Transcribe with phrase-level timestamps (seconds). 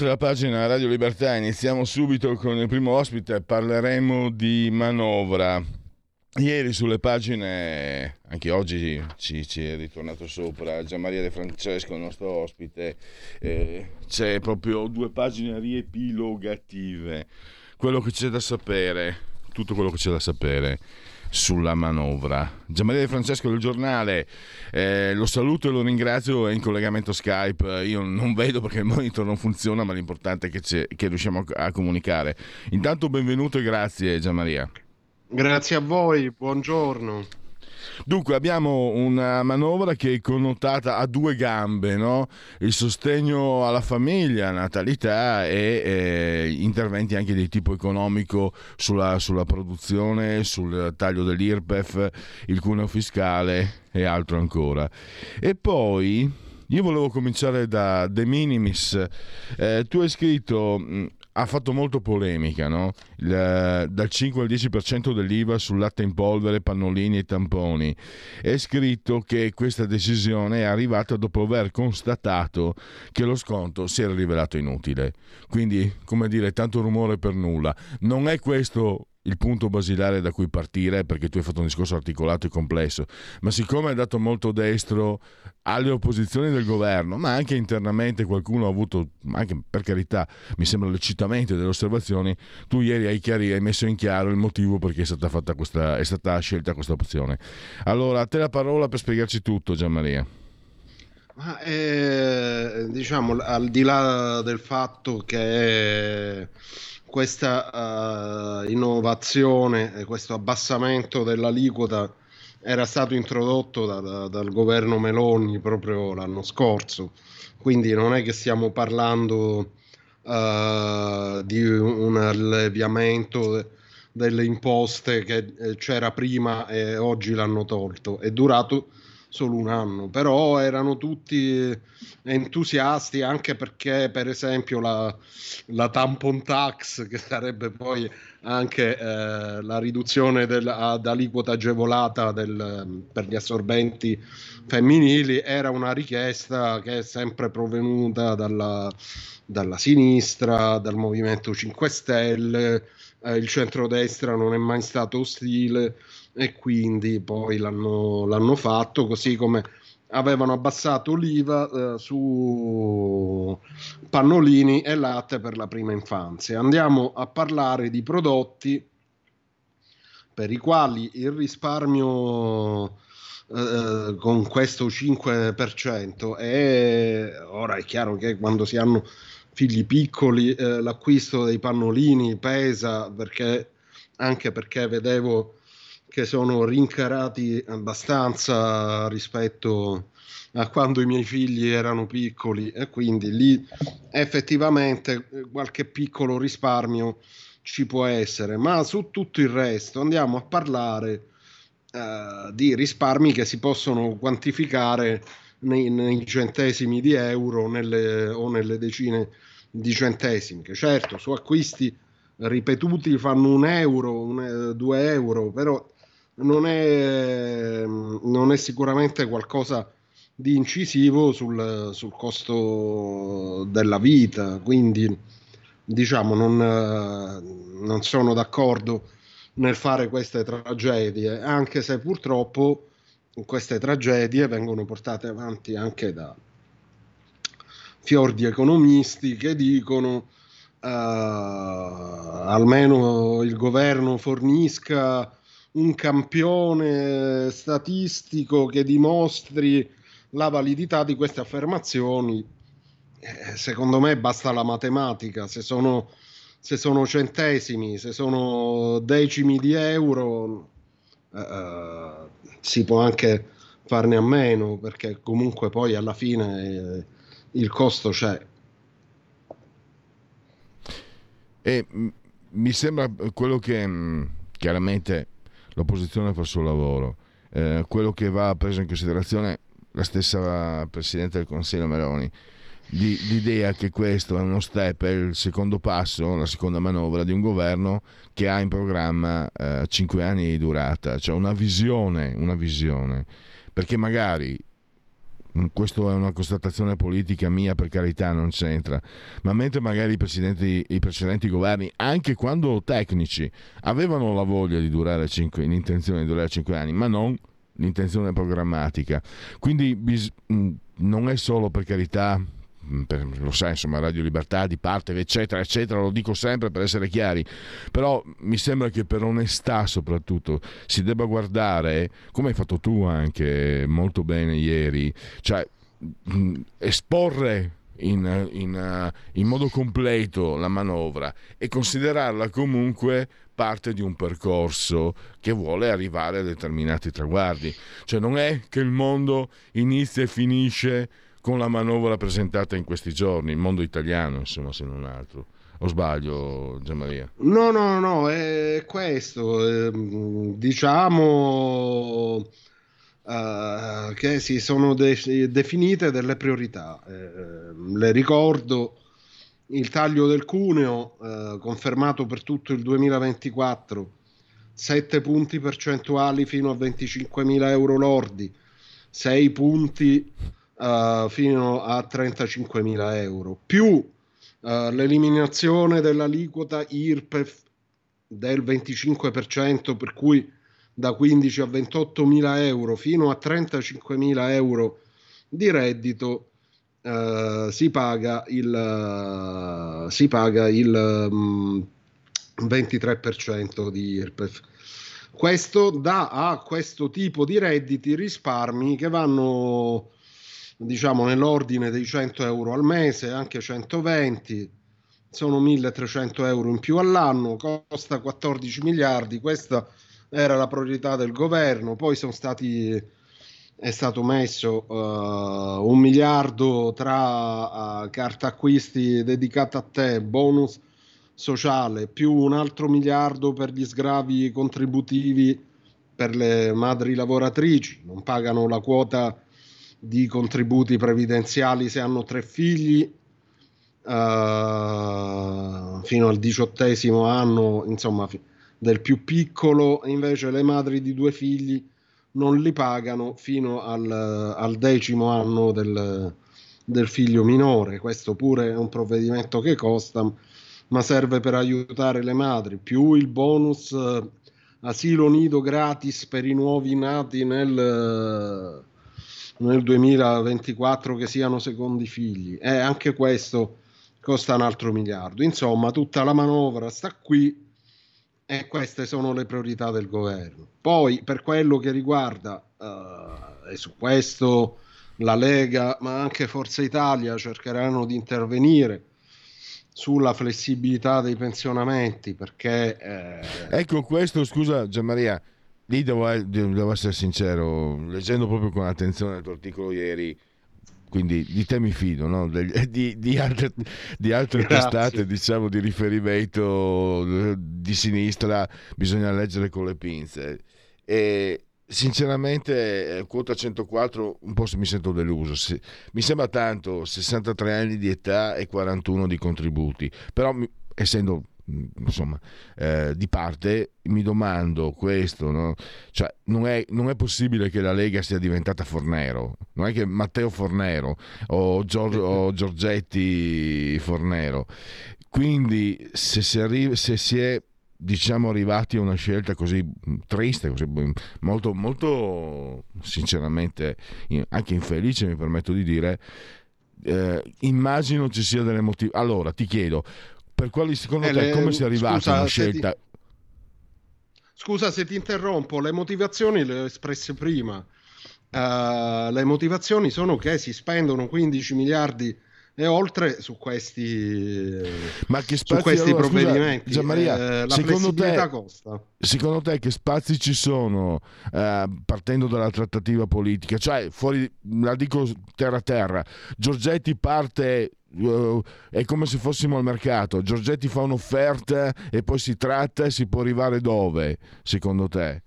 [0.00, 5.62] Oltre la pagina Radio Libertà iniziamo subito con il primo ospite, parleremo di manovra.
[6.36, 12.30] Ieri sulle pagine, anche oggi ci, ci è ritornato sopra Gianmaria De Francesco, il nostro
[12.30, 12.96] ospite,
[13.40, 17.26] eh, c'è proprio due pagine riepilogative,
[17.76, 19.18] quello che c'è da sapere,
[19.52, 20.78] tutto quello che c'è da sapere
[21.30, 22.50] sulla manovra.
[22.66, 24.26] Gianmaria De Francesco del giornale,
[24.72, 28.84] eh, lo saluto e lo ringrazio, è in collegamento Skype, io non vedo perché il
[28.84, 32.36] monitor non funziona, ma l'importante è che, che riusciamo a comunicare.
[32.70, 34.68] Intanto benvenuto e grazie Gianmaria.
[35.28, 37.24] Grazie a voi, buongiorno.
[38.04, 42.28] Dunque abbiamo una manovra che è connotata a due gambe, no?
[42.60, 50.44] il sostegno alla famiglia, natalità e eh, interventi anche di tipo economico sulla, sulla produzione,
[50.44, 52.08] sul taglio dell'IRPEF,
[52.46, 54.88] il cuneo fiscale e altro ancora.
[55.40, 56.30] E poi
[56.72, 59.04] io volevo cominciare da De Minimis.
[59.56, 60.80] Eh, tu hai scritto
[61.40, 62.92] ha fatto molto polemica, no?
[63.16, 67.94] Il, dal 5 al 10% dell'IVA sul latte in polvere, pannolini e tamponi.
[68.40, 72.74] È scritto che questa decisione è arrivata dopo aver constatato
[73.12, 75.12] che lo sconto si era rivelato inutile.
[75.48, 77.74] Quindi, come dire, tanto rumore per nulla.
[78.00, 81.94] Non è questo il punto basilare da cui partire, perché tu hai fatto un discorso
[81.94, 83.04] articolato e complesso,
[83.40, 85.20] ma siccome è dato molto destro
[85.62, 90.88] alle opposizioni del governo, ma anche internamente qualcuno ha avuto, anche per carità, mi sembra
[90.88, 92.34] lecitamente delle osservazioni,
[92.66, 95.98] tu ieri hai, chiari, hai messo in chiaro il motivo perché è stata, fatta questa,
[95.98, 97.38] è stata scelta questa opzione.
[97.84, 100.39] Allora, a te la parola per spiegarci tutto, Gianmaria.
[101.42, 106.48] Ma, eh, diciamo, al di là del fatto che
[107.06, 112.12] questa uh, innovazione, questo abbassamento dell'aliquota
[112.60, 117.12] era stato introdotto da, da, dal governo Meloni proprio l'anno scorso,
[117.56, 119.70] quindi non è che stiamo parlando
[120.20, 123.66] uh, di un alleviamento
[124.12, 128.88] delle imposte che eh, c'era prima e oggi l'hanno tolto, è durato
[129.30, 131.78] solo un anno, però erano tutti
[132.24, 135.16] entusiasti anche perché per esempio la,
[135.66, 138.10] la tampon tax, che sarebbe poi
[138.42, 144.20] anche eh, la riduzione del, ad aliquota agevolata del, per gli assorbenti
[144.66, 148.92] femminili, era una richiesta che è sempre provenuta dalla,
[149.46, 152.84] dalla sinistra, dal Movimento 5 Stelle,
[153.22, 155.94] eh, il centrodestra non è mai stato ostile
[156.32, 159.62] e quindi poi l'hanno, l'hanno fatto così come
[160.12, 163.58] avevano abbassato l'IVA eh, su
[164.08, 166.58] pannolini e latte per la prima infanzia.
[166.58, 168.84] Andiamo a parlare di prodotti
[170.32, 172.98] per i quali il risparmio
[173.52, 179.04] eh, con questo 5% è ora è chiaro che quando si hanno
[179.52, 183.72] figli piccoli eh, l'acquisto dei pannolini pesa perché
[184.16, 185.59] anche perché vedevo
[186.10, 190.08] che sono rincarati abbastanza rispetto
[190.54, 192.70] a quando i miei figli erano piccoli.
[192.70, 193.64] E quindi lì
[194.10, 197.18] effettivamente qualche piccolo risparmio
[197.62, 201.26] ci può essere, ma su tutto il resto andiamo a parlare
[201.92, 205.22] uh, di risparmi che si possono quantificare
[205.60, 209.28] nei, nei centesimi di euro nelle, o nelle decine
[209.70, 211.96] di centesimi, che certo su acquisti
[212.38, 215.86] ripetuti fanno un euro, un, due euro, però
[216.42, 219.90] non è, non è sicuramente qualcosa
[220.34, 225.16] di incisivo sul, sul, costo della vita, quindi
[225.84, 226.56] diciamo non,
[227.82, 229.08] non, sono d'accordo
[229.54, 232.88] nel fare queste tragedie, anche se purtroppo
[233.44, 236.34] queste tragedie vengono portate avanti anche da
[238.02, 240.14] fior di economisti che dicono
[240.80, 240.86] uh,
[242.46, 245.30] almeno il governo fornisca
[245.72, 249.88] un campione statistico che dimostri
[250.30, 252.44] la validità di queste affermazioni.
[253.20, 256.08] Eh, secondo me basta la matematica, se sono
[256.62, 260.68] se sono centesimi, se sono decimi di euro,
[261.34, 262.12] eh,
[262.60, 263.46] si può anche
[263.86, 267.04] farne a meno perché comunque poi alla fine eh,
[267.52, 268.46] il costo c'è.
[271.62, 271.86] E
[272.50, 273.88] mi sembra quello che
[274.52, 275.26] chiaramente
[275.80, 277.16] l'opposizione fa il suo lavoro,
[277.52, 279.58] eh, quello che va preso in considerazione
[279.92, 282.30] la stessa Presidente del Consiglio Meloni,
[282.86, 287.32] di, l'idea che questo è uno step, è il secondo passo, la seconda manovra di
[287.32, 288.02] un governo
[288.34, 293.24] che ha in programma eh, 5 anni di durata, cioè una visione, una visione,
[293.72, 294.58] perché magari
[295.72, 299.00] questa è una constatazione politica mia, per carità, non c'entra.
[299.42, 303.50] Ma mentre magari i, i precedenti governi, anche quando tecnici,
[303.82, 307.36] avevano la voglia di durare 5, l'intenzione di durare 5 anni, ma non
[307.74, 309.22] l'intenzione programmatica.
[309.58, 312.59] Quindi bis, mm, non è solo per carità Mm,
[313.06, 317.08] per, lo sai, insomma, Radio Libertà di parte, eccetera, eccetera, lo dico sempre per essere
[317.08, 317.44] chiari,
[317.90, 323.84] però mi sembra che per onestà soprattutto si debba guardare, come hai fatto tu anche
[323.86, 325.66] molto bene ieri, cioè
[326.32, 334.14] mm, esporre in, in, in, modo completo la manovra e considerarla comunque parte di un
[334.14, 337.74] percorso che vuole arrivare a determinati traguardi.
[338.06, 341.08] Cioè non è che il mondo inizia e finisce
[341.40, 345.46] con la manovra presentata in questi giorni, il mondo italiano, insomma, se non altro.
[345.82, 347.30] O sbaglio, Gianmaria?
[347.36, 349.66] No, no, no, è questo.
[349.66, 352.46] Ehm, diciamo
[353.22, 357.02] uh, che si sono de- definite delle priorità.
[357.06, 358.98] Eh, le ricordo
[359.68, 364.10] il taglio del cuneo uh, confermato per tutto il 2024,
[364.74, 368.52] 7 punti percentuali fino a 25.000 euro lordi,
[369.08, 370.32] 6 punti
[370.80, 374.08] uh, fino a 35.000 euro, più uh,
[374.60, 377.62] l'eliminazione dell'aliquota IRPEF
[378.26, 380.50] del 25%, per cui
[380.92, 385.00] da 15 a 28.000 euro fino a 35.000 euro
[385.48, 386.50] di reddito
[387.02, 391.86] uh, si paga il, si paga il um,
[392.62, 394.60] mm, 23% di IRPEF.
[395.32, 400.10] Questo dà a questo tipo di redditi risparmi che vanno
[400.82, 404.70] diciamo nell'ordine dei 100 euro al mese, anche 120,
[405.28, 409.86] sono 1300 euro in più all'anno, costa 14 miliardi, questa
[410.30, 412.92] era la priorità del governo, poi sono stati,
[413.76, 420.80] è stato messo uh, un miliardo tra uh, carta acquisti dedicata a te, bonus
[421.34, 425.62] sociale, più un altro miliardo per gli sgravi contributivi
[426.14, 429.42] per le madri lavoratrici, non pagano la quota
[430.02, 434.10] di contributi previdenziali se hanno tre figli, uh,
[436.02, 438.26] fino al diciottesimo anno, insomma,
[438.78, 441.86] del più piccolo, invece le madri di due figli
[442.32, 446.34] non li pagano fino al, al decimo anno del,
[446.82, 447.98] del figlio minore.
[447.98, 450.32] Questo pure è un provvedimento che costa,
[450.88, 454.30] ma serve per aiutare le madri, più il bonus uh,
[454.80, 458.82] asilo nido gratis per i nuovi nati nel,
[459.60, 463.78] nel 2024 che siano secondi figli e anche questo
[464.20, 465.42] costa un altro miliardo.
[465.42, 467.68] Insomma, tutta la manovra sta qui
[468.44, 470.66] e queste sono le priorità del governo.
[470.80, 474.78] Poi, per quello che riguarda, uh, e su questo
[475.16, 479.04] la Lega, ma anche Forza Italia cercheranno di intervenire
[479.92, 482.96] sulla flessibilità dei pensionamenti perché...
[482.96, 483.78] Eh...
[483.78, 485.40] Ecco questo, scusa Gianmaria,
[485.90, 490.38] lì devo, devo, essere sincero, leggendo proprio con attenzione il tuo articolo ieri,
[491.08, 492.48] quindi di te mi fido, no?
[492.48, 493.72] di, di, altre,
[494.16, 500.60] di altre testate diciamo, di riferimento eh, di sinistra bisogna leggere con le pinze.
[501.04, 505.76] E sinceramente, eh, quota 104 un po' mi sento deluso.
[506.12, 510.56] mi sembra tanto 63 anni di età e 41 di contributi, però
[510.94, 511.42] essendo
[511.98, 512.38] insomma,
[512.76, 515.74] eh, di parte, mi domando questo, no?
[516.10, 520.04] cioè, non, è, non, è, possibile che la Lega sia diventata Fornero, non è che
[520.04, 521.16] Matteo Fornero
[521.48, 524.66] o, Gior- o Giorgetti Fornero.
[525.28, 527.62] Quindi se si, arriva, se si è
[528.02, 529.86] diciamo arrivati a una scelta così
[530.26, 530.86] triste, così
[531.40, 533.96] molto, molto sinceramente
[534.48, 536.18] anche infelice, mi permetto di dire,
[537.02, 539.24] eh, immagino ci sia delle motivazioni.
[539.24, 540.04] Allora ti chiedo,
[540.60, 542.92] per quali secondo eh, te le, come si è arrivato a una scelta?
[542.92, 542.98] Ti,
[544.52, 547.84] scusa se ti interrompo, le motivazioni le ho espresse prima.
[548.52, 552.36] Uh, le motivazioni sono che si spendono 15 miliardi
[552.74, 554.80] e oltre su questi,
[555.26, 559.02] Ma che su questi allora, provvedimenti scusa, Maria, eh, la secondo te, costa.
[559.18, 561.20] secondo te che spazi ci sono
[561.52, 563.76] eh, partendo dalla trattativa politica?
[563.76, 566.24] Cioè, fuori, la dico terra a terra,
[566.56, 570.42] Giorgetti parte Uh, è come se fossimo al mercato.
[570.42, 575.42] Giorgetti fa un'offerta e poi si tratta e si può arrivare dove, secondo te?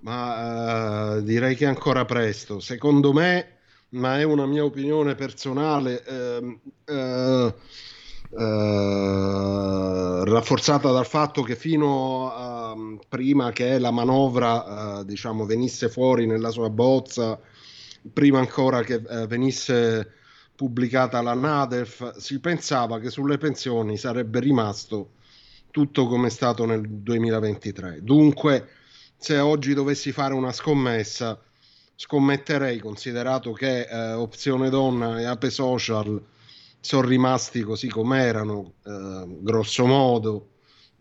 [0.00, 2.60] Ma uh, direi che è ancora presto.
[2.60, 3.58] Secondo me
[3.90, 7.54] ma è una mia opinione personale, eh, eh,
[8.30, 12.76] eh, rafforzata dal fatto che fino a
[13.08, 17.40] prima che la manovra eh, diciamo, venisse fuori nella sua bozza,
[18.12, 20.12] prima ancora che eh, venisse
[20.58, 25.10] pubblicata la NADEF, si pensava che sulle pensioni sarebbe rimasto
[25.70, 28.02] tutto come è stato nel 2023.
[28.02, 28.66] Dunque,
[29.16, 31.40] se oggi dovessi fare una scommessa,
[31.94, 36.20] scommetterei, considerato che eh, Opzione Donna e Ape Social
[36.80, 40.48] sono rimasti così come erano, eh, grosso modo,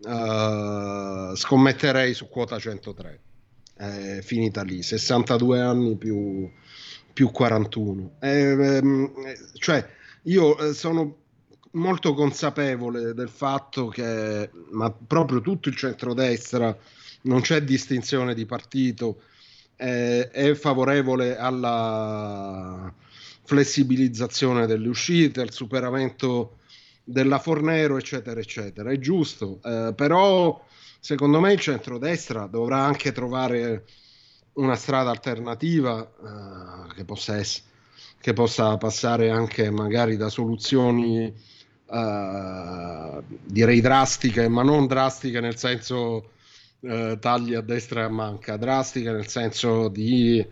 [0.06, 3.22] eh, scommetterei su quota 103.
[3.74, 6.48] È finita lì, 62 anni più,
[7.18, 8.18] più 41.
[8.20, 9.12] Ehm,
[9.58, 9.84] cioè,
[10.24, 11.16] io eh, sono
[11.72, 16.78] molto consapevole del fatto che, ma proprio tutto il centrodestra,
[17.24, 19.24] non c'è distinzione di partito,
[19.78, 22.94] eh, è favorevole alla
[23.46, 26.58] flessibilizzazione delle uscite, al superamento
[27.04, 28.92] della Fornero, eccetera, eccetera.
[28.92, 30.64] È giusto, eh, però
[31.00, 33.86] secondo me il centrodestra dovrà anche trovare
[34.58, 37.66] una strada alternativa eh, che, possa essere,
[38.20, 41.34] che possa passare anche magari da soluzioni
[41.90, 46.32] eh, direi drastiche, ma non drastiche nel senso
[46.82, 50.46] eh, tagli a destra e a manca, drastica nel senso di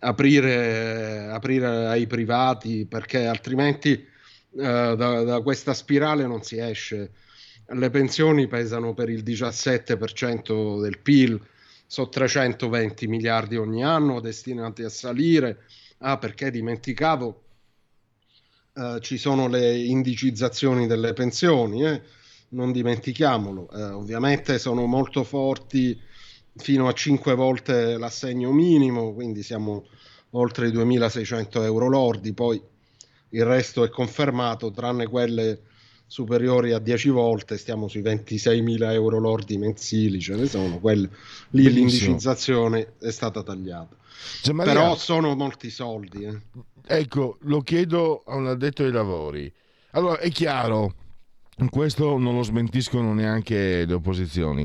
[0.00, 4.06] aprire, aprire ai privati perché altrimenti eh,
[4.52, 7.10] da, da, questa spirale non si esce.
[7.66, 11.40] Le pensioni pesano per il 17% del PIL,
[11.86, 15.64] sono 320 miliardi ogni anno destinati a salire.
[15.98, 17.42] Ah, perché dimenticavo,
[18.74, 21.84] eh, ci sono le indicizzazioni delle pensioni.
[21.84, 22.02] Eh?
[22.54, 26.00] non dimentichiamolo, eh, ovviamente sono molto forti
[26.56, 29.86] fino a 5 volte l'assegno minimo, quindi siamo
[30.30, 32.60] oltre i 2600 euro lordi, poi
[33.30, 35.60] il resto è confermato, tranne quelle
[36.14, 41.08] superiori a 10 volte, stiamo sui 26.000 euro lordi mensili, ce ne sono, quelle,
[41.50, 41.86] lì Benissimo.
[41.86, 43.96] l'indicizzazione è stata tagliata.
[44.42, 46.22] Cioè, Maria, Però sono molti soldi.
[46.22, 46.40] Eh.
[46.86, 49.52] Ecco, lo chiedo a un addetto ai lavori.
[49.90, 50.94] Allora, è chiaro,
[51.68, 54.64] questo non lo smentiscono neanche le opposizioni.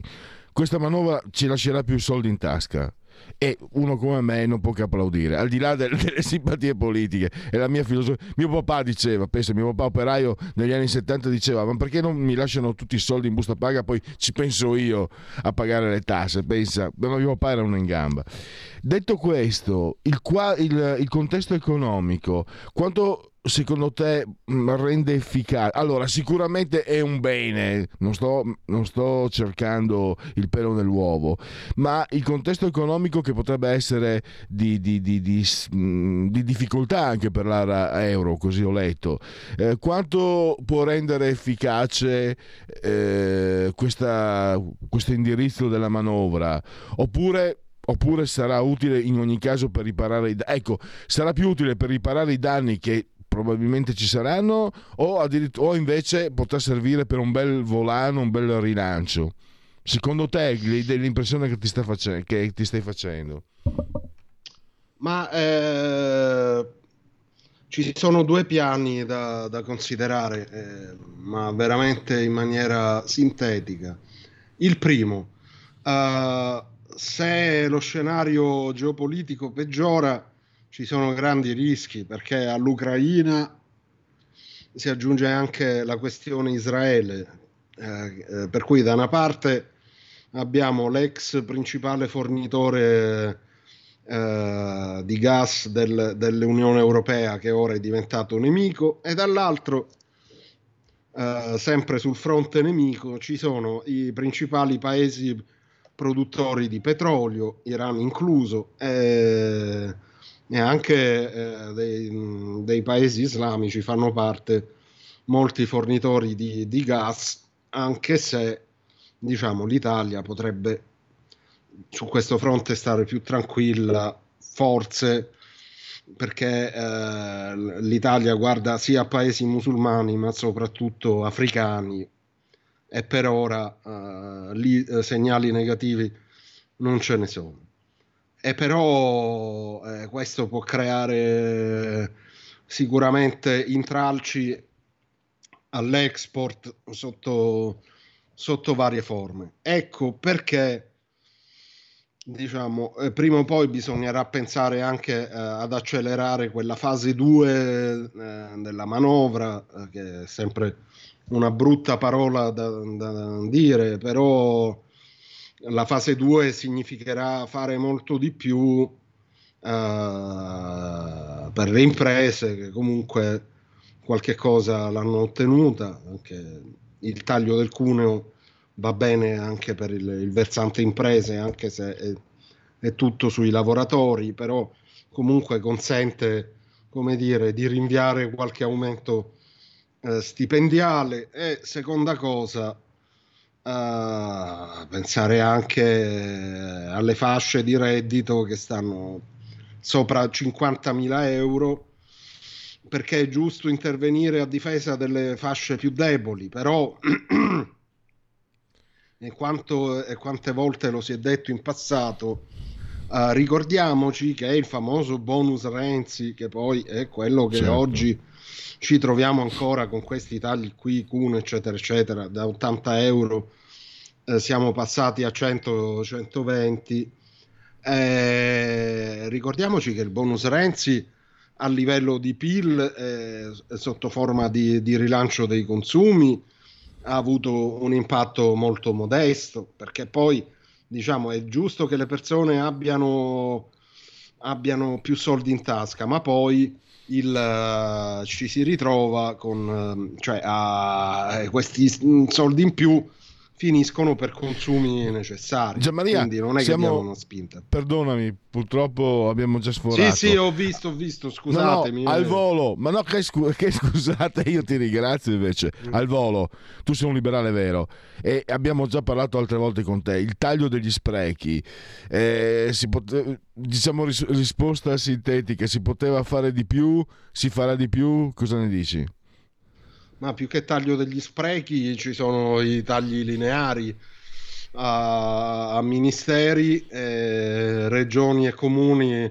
[0.54, 2.94] Questa manovra ci lascerà più soldi in tasca
[3.38, 7.30] e uno come me non può che applaudire, al di là delle, delle simpatie politiche.
[7.50, 8.18] È la mia filosofia.
[8.36, 12.36] Mio papà diceva, pensa, mio papà operaio negli anni 70 diceva, ma perché non mi
[12.36, 15.08] lasciano tutti i soldi in busta paga, poi ci penso io
[15.44, 16.44] a pagare le tasse?
[16.44, 18.24] Pensa, ma mio papà era uno in gamba.
[18.82, 25.72] Detto questo, il, qua, il, il contesto economico, quanto secondo te mm, rende efficace?
[25.74, 31.38] Allora, sicuramente è un bene, non sto, non sto, cercando il pelo nell'uovo,
[31.76, 37.46] ma il contesto economico che potrebbe essere di, di, di, di mm, difficoltà anche per
[37.46, 39.20] l'area euro, così ho letto,
[39.58, 42.38] eh, quanto può rendere efficace
[42.82, 46.62] eh, questa, questo indirizzo della manovra?
[46.98, 50.58] Oppure oppure sarà utile in ogni caso per riparare i danni.
[50.58, 50.78] Ecco,
[51.08, 55.26] sarà più utile per riparare i danni che probabilmente ci saranno o,
[55.58, 59.32] o invece potrà servire per un bel volano, un bel rilancio.
[59.82, 63.44] Secondo te l'impressione che ti, sta face- che ti stai facendo?
[64.98, 66.68] Ma eh,
[67.70, 73.98] ci sono due piani da, da considerare, eh, ma veramente in maniera sintetica.
[74.58, 75.30] Il primo,
[75.84, 76.62] uh,
[76.96, 80.29] se lo scenario geopolitico peggiora,
[80.70, 83.60] ci sono grandi rischi perché all'Ucraina
[84.74, 87.40] si aggiunge anche la questione Israele,
[87.76, 89.72] eh, eh, per cui da una parte
[90.32, 93.40] abbiamo l'ex principale fornitore
[94.06, 99.90] eh, di gas del, dell'Unione Europea che ora è diventato nemico e dall'altro
[101.12, 105.36] Uh, sempre sul fronte nemico ci sono i principali paesi
[106.00, 109.94] produttori di petrolio, Iran incluso, eh,
[110.52, 114.76] e anche eh, dei, dei, paesi islamici fanno parte
[115.26, 118.62] molti fornitori di, di gas, anche se
[119.20, 120.84] diciamo l'Italia potrebbe
[121.90, 125.34] su questo fronte stare più tranquilla, forse
[126.16, 132.08] perché eh, l'Italia guarda sia paesi musulmani ma soprattutto africani
[132.88, 136.12] e per ora eh, lì eh, segnali negativi
[136.78, 137.69] non ce ne sono.
[138.42, 142.14] E però eh, questo può creare
[142.66, 144.68] sicuramente intralci
[145.70, 147.82] all'export sotto,
[148.34, 149.54] sotto varie forme.
[149.62, 150.90] Ecco perché
[152.24, 158.10] diciamo, eh, prima o poi bisognerà pensare anche eh, ad accelerare quella fase 2 eh,
[158.58, 160.78] della manovra, eh, che è sempre
[161.30, 164.78] una brutta parola da, da, dire, però
[165.62, 168.90] la fase 2 significherà fare molto di più
[169.62, 169.70] eh,
[171.52, 173.48] per le imprese che comunque
[174.04, 176.62] qualche cosa l'hanno ottenuta, anche
[177.00, 178.34] il taglio del cuneo
[178.76, 182.14] va bene anche per il, il versante imprese, anche se è,
[182.80, 184.70] è, tutto sui lavoratori, però
[185.12, 186.56] comunque consente,
[186.90, 189.36] come dire, di rinviare qualche aumento
[190.02, 191.30] eh, stipendiale.
[191.32, 192.76] E seconda cosa
[193.70, 199.22] eh, pensare anche alle fasce di reddito che stanno
[199.80, 201.86] sopra 50.000 euro
[202.88, 206.98] perché è giusto intervenire a difesa delle fasce più deboli, però
[209.20, 212.48] e, quanto, e quante volte lo si è detto in passato,
[213.10, 217.74] uh, ricordiamoci che è il famoso bonus Renzi, che poi è quello che certo.
[217.74, 218.20] oggi
[218.78, 223.52] ci troviamo ancora con questi tagli qui, CUN, eccetera, eccetera, da 80 euro
[224.30, 227.12] eh, siamo passati a 100, 120.
[227.82, 231.06] Eh, ricordiamoci che il bonus Renzi
[231.62, 236.42] a livello di PIL eh, sotto forma di, di, rilancio dei consumi
[237.04, 240.46] ha avuto un impatto molto modesto perché poi
[240.90, 243.70] diciamo è giusto che le persone abbiano,
[244.40, 250.42] abbiano più soldi in tasca ma poi il, uh, ci si ritrova con uh, cioè,
[250.44, 251.88] uh, questi
[252.30, 253.04] soldi in più
[253.60, 255.82] finiscono per consumi necessari.
[255.82, 256.84] Gianmaria, quindi non è siamo...
[256.84, 257.62] che abbiamo una spinta.
[257.68, 260.16] Perdonami, purtroppo abbiamo già sforato.
[260.16, 262.04] Sì, sì, ho visto, ho visto, scusatemi.
[262.04, 265.74] No, no, al volo, ma no, che, scu- che, scusate, io ti ringrazio invece.
[265.90, 265.94] Mm.
[265.94, 266.48] Al volo,
[266.86, 267.90] tu sei un liberale vero
[268.22, 270.20] e abbiamo già parlato altre volte con te.
[270.20, 271.62] Il taglio degli sprechi,
[272.08, 278.32] eh, pote- diciamo ris- risposta sintetica, si poteva fare di più, si farà di più,
[278.34, 279.06] cosa ne dici?
[280.20, 283.96] Ma più che taglio degli sprechi ci sono i tagli lineari
[284.74, 289.30] a, a ministeri, eh, regioni e comuni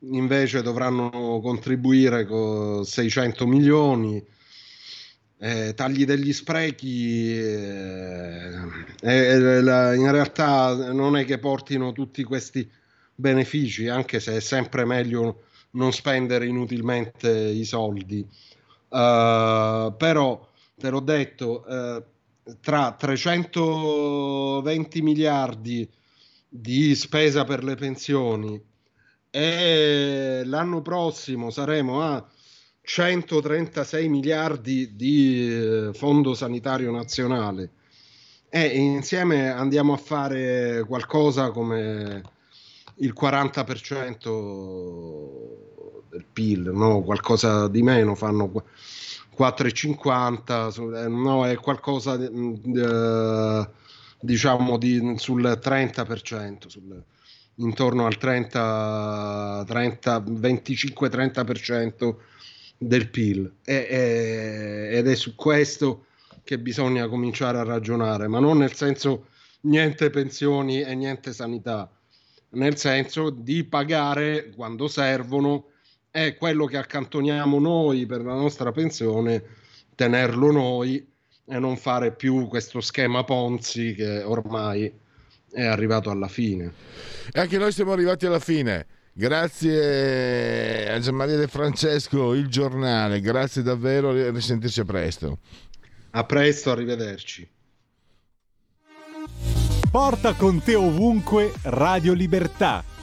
[0.00, 4.24] invece dovranno contribuire con 600 milioni.
[5.42, 8.52] Eh, tagli degli sprechi eh,
[9.00, 12.70] eh, la, in realtà non è che portino tutti questi
[13.14, 18.26] benefici, anche se è sempre meglio non spendere inutilmente i soldi.
[18.90, 22.04] Uh, però te l'ho detto, uh,
[22.60, 25.88] tra 320 miliardi
[26.48, 28.60] di spesa per le pensioni
[29.30, 32.26] e l'anno prossimo saremo a
[32.82, 37.70] 136 miliardi di eh, fondo sanitario nazionale.
[38.48, 42.22] E insieme andiamo a fare qualcosa come
[42.96, 47.02] il 40% del PIL, no?
[47.02, 48.52] qualcosa di meno, fanno
[49.36, 53.68] 4,50, eh, no, è qualcosa eh,
[54.20, 57.02] diciamo di, sul 30%, sul,
[57.56, 62.14] intorno al 30, 30 25-30%
[62.76, 66.06] del PIL e, e, ed è su questo
[66.42, 69.26] che bisogna cominciare a ragionare, ma non nel senso
[69.62, 71.90] niente pensioni e niente sanità,
[72.50, 75.66] nel senso di pagare quando servono
[76.10, 79.42] è quello che accantoniamo noi per la nostra pensione,
[79.94, 81.06] tenerlo noi
[81.46, 84.92] e non fare più questo schema Ponzi che ormai
[85.52, 86.72] è arrivato alla fine.
[87.32, 88.86] E anche noi siamo arrivati alla fine.
[89.12, 95.38] Grazie a Gianmaria De Francesco, il giornale, grazie davvero e risentirci presto.
[96.10, 97.48] A presto, arrivederci.
[99.90, 102.84] Porta con te ovunque Radio Libertà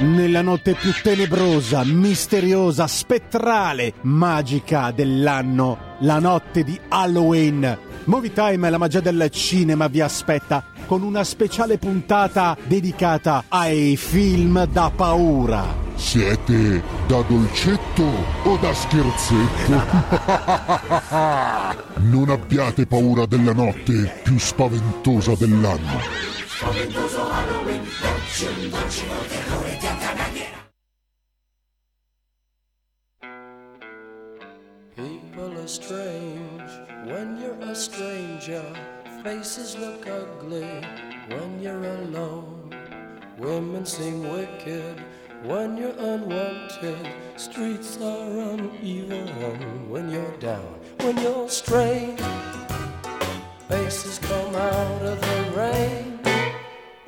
[0.00, 8.78] Nella notte più tenebrosa, misteriosa, spettrale, magica dell'anno, la notte di Halloween Movie Time, la
[8.78, 15.64] magia del cinema vi aspetta con una speciale puntata dedicata ai film da paura.
[15.94, 18.04] Siete da dolcetto
[18.42, 19.82] o da scherzetto?
[22.08, 26.00] non abbiate paura della notte più spaventosa dell'anno.
[26.46, 27.82] Spaventoso Halloween,
[28.40, 28.78] People
[35.58, 36.70] are strange
[37.04, 38.64] when you're a stranger.
[39.22, 40.64] Faces look ugly
[41.28, 42.74] when you're alone.
[43.36, 45.04] Women seem wicked
[45.42, 47.12] when you're unwanted.
[47.36, 50.80] Streets are uneven when you're down.
[51.00, 52.18] When you're strange,
[53.68, 56.19] faces come out of the rain.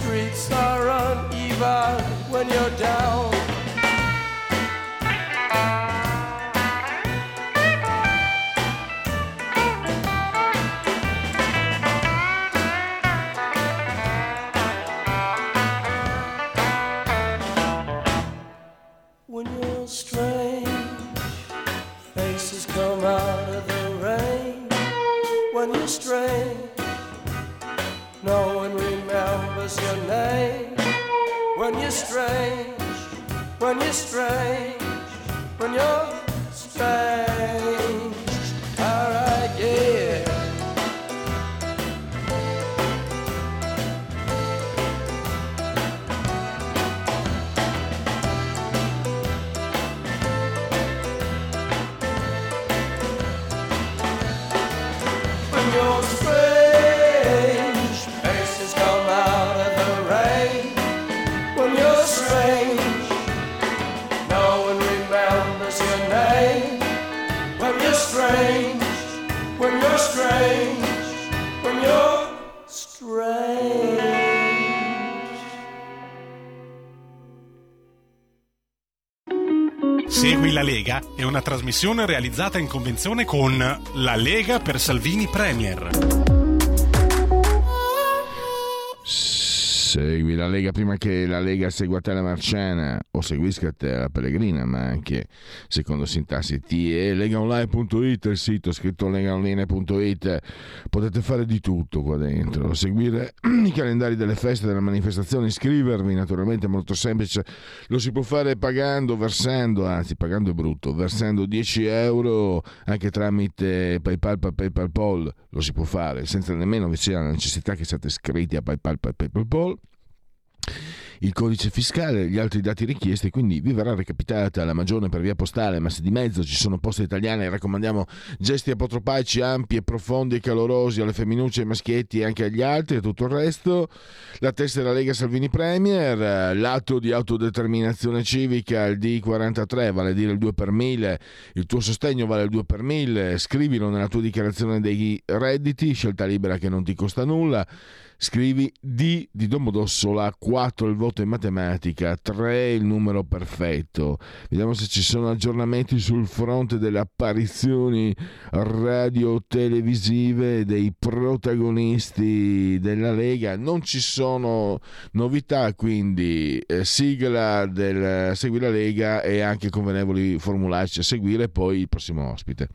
[0.00, 3.49] Streets are uneven when you're down.
[81.70, 83.56] Trasmissione realizzata in convenzione con
[83.94, 85.88] La Lega per Salvini Premier.
[89.04, 94.08] segui la Lega prima che la Lega segua te la Marciana o seguisca te la
[94.08, 95.26] Pellegrina, ma anche
[95.68, 100.38] secondo sintassi T e legaonline.it, il sito scritto legaonline.it.
[100.88, 106.66] Potete fare di tutto qua dentro, seguire i calendari delle feste, delle manifestazioni, iscrivervi, naturalmente
[106.66, 107.44] è molto semplice.
[107.88, 114.00] Lo si può fare pagando, versando, anzi pagando è brutto, versando 10 euro anche tramite
[114.02, 118.06] PayPal, PayPal, PayPal, lo si può fare senza nemmeno vi sia la necessità che siate
[118.06, 119.78] iscritti a PayPal, PayPal
[121.20, 125.20] il codice fiscale e gli altri dati richiesti, quindi vi verrà recapitata la magione per
[125.20, 128.06] via postale, ma se di mezzo ci sono poste italiane, raccomandiamo
[128.38, 132.96] gesti apotropaici ampi e profondi e calorosi alle femminucce, ai maschietti e anche agli altri
[132.96, 133.88] e tutto il resto.
[134.38, 140.38] La tessera Lega Salvini Premier, l'atto di autodeterminazione civica, il D43, vale a dire il
[140.38, 141.20] 2 per 1000,
[141.54, 146.24] il tuo sostegno vale il 2 per 1000, scrivilo nella tua dichiarazione dei redditi, scelta
[146.24, 147.66] libera che non ti costa nulla
[148.22, 154.18] scrivi D di Domodossola, 4 il voto in matematica, 3 il numero perfetto.
[154.50, 158.14] Vediamo se ci sono aggiornamenti sul fronte delle apparizioni
[158.50, 163.56] radio-televisive dei protagonisti della Lega.
[163.56, 164.80] Non ci sono
[165.12, 171.78] novità, quindi eh, sigla del Segui la Lega e anche convenevoli formulacci a seguire, poi
[171.78, 172.68] il prossimo ospite.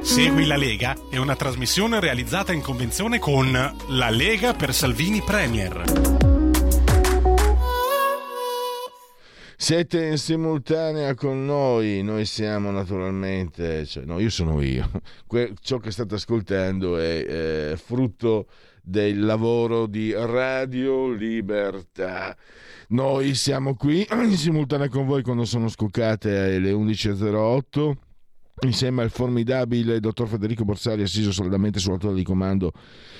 [0.00, 5.82] Segui la Lega è una trasmissione realizzata in convenzione con La Lega per Salvini Premier.
[9.56, 14.88] Siete in simultanea con noi, noi siamo naturalmente, cioè, no, io sono io.
[15.26, 17.24] Que- ciò che state ascoltando è
[17.72, 18.46] eh, frutto
[18.82, 22.36] del lavoro di Radio Libertà.
[22.88, 28.06] Noi siamo qui in simultanea con voi quando sono scoccate le 11.08
[28.60, 32.72] insieme al formidabile dottor Federico Borsari assiso saldamente sulla torre di comando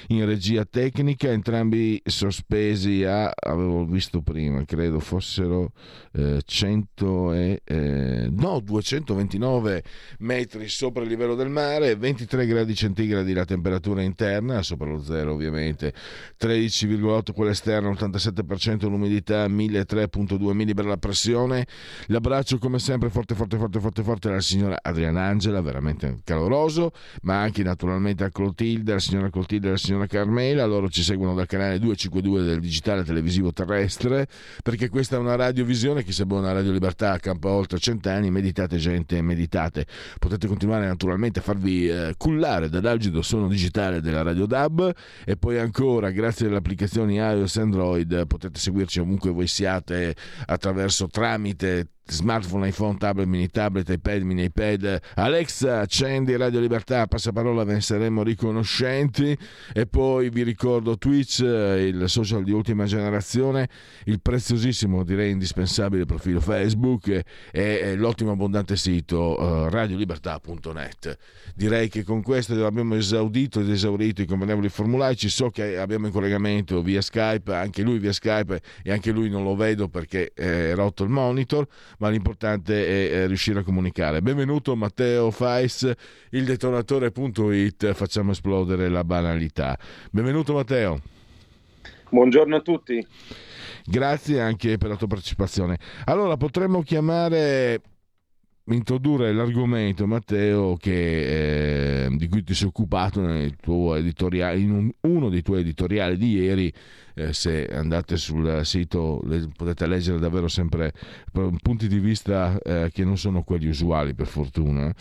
[0.09, 5.73] in regia tecnica, entrambi sospesi a, avevo visto prima, credo fossero
[6.13, 9.85] eh, 100 e, eh, no, 229
[10.21, 15.35] metri sopra il livello del mare, 23 gradi centigradi la temperatura interna, sopra lo zero
[15.35, 15.93] ovviamente,
[16.41, 21.67] 13,8 quella esterna, 87% l'umidità, 1003.2 millibra la pressione,
[22.07, 27.41] l'abbraccio come sempre forte forte forte forte forte alla signora Adriana Angela, veramente caloroso, ma
[27.41, 31.47] anche naturalmente a Clotilde, la signora Clotilde e la signora Carmela, loro ci seguono dal
[31.47, 34.27] canale 252 del digitale televisivo terrestre,
[34.63, 38.77] perché questa è una radiovisione, chi sa buona Radio Libertà a campo oltre cent'anni, meditate
[38.77, 39.87] gente, meditate.
[40.19, 44.93] Potete continuare naturalmente a farvi eh, cullare dall'algido suono digitale della Radio DAB.
[45.25, 50.15] E poi ancora, grazie alle applicazioni iOS e Android, potete seguirci ovunque voi siate
[50.47, 55.01] attraverso tramite smartphone, iPhone, tablet, mini tablet, iPad, mini iPad.
[55.15, 59.37] Alexa, accendi Radio Libertà, passaparola, ve ne saremo riconoscenti.
[59.73, 63.69] E poi vi ricordo Twitch, il social di ultima generazione,
[64.05, 71.17] il preziosissimo, direi indispensabile profilo Facebook e, l'ottimo abbondante sito uh, radiolibertà.net.
[71.55, 75.17] Direi che con questo abbiamo esaudito ed esaurito i convenevoli formulari.
[75.17, 79.29] Ci so che abbiamo in collegamento via Skype, anche lui via Skype e anche lui
[79.29, 81.67] non lo vedo perché è rotto il monitor
[81.99, 84.23] ma l'importante è riuscire a comunicare.
[84.23, 85.91] Benvenuto Matteo Fais,
[86.31, 89.79] il detonatore.it, facciamo esplodere la banalità.
[90.11, 91.01] Benvenuto Matteo.
[92.11, 93.07] Buongiorno a tutti.
[93.85, 95.79] Grazie anche per la tua partecipazione.
[96.05, 97.81] Allora, potremmo chiamare
[98.71, 105.61] introdurre l'argomento, Matteo, che, eh, di cui ti sei occupato in un, uno dei tuoi
[105.61, 106.73] editoriali di ieri.
[107.15, 110.93] Eh, se andate sul sito le, potete leggere davvero sempre
[111.61, 114.95] punti di vista eh, che non sono quelli usuali, per fortuna.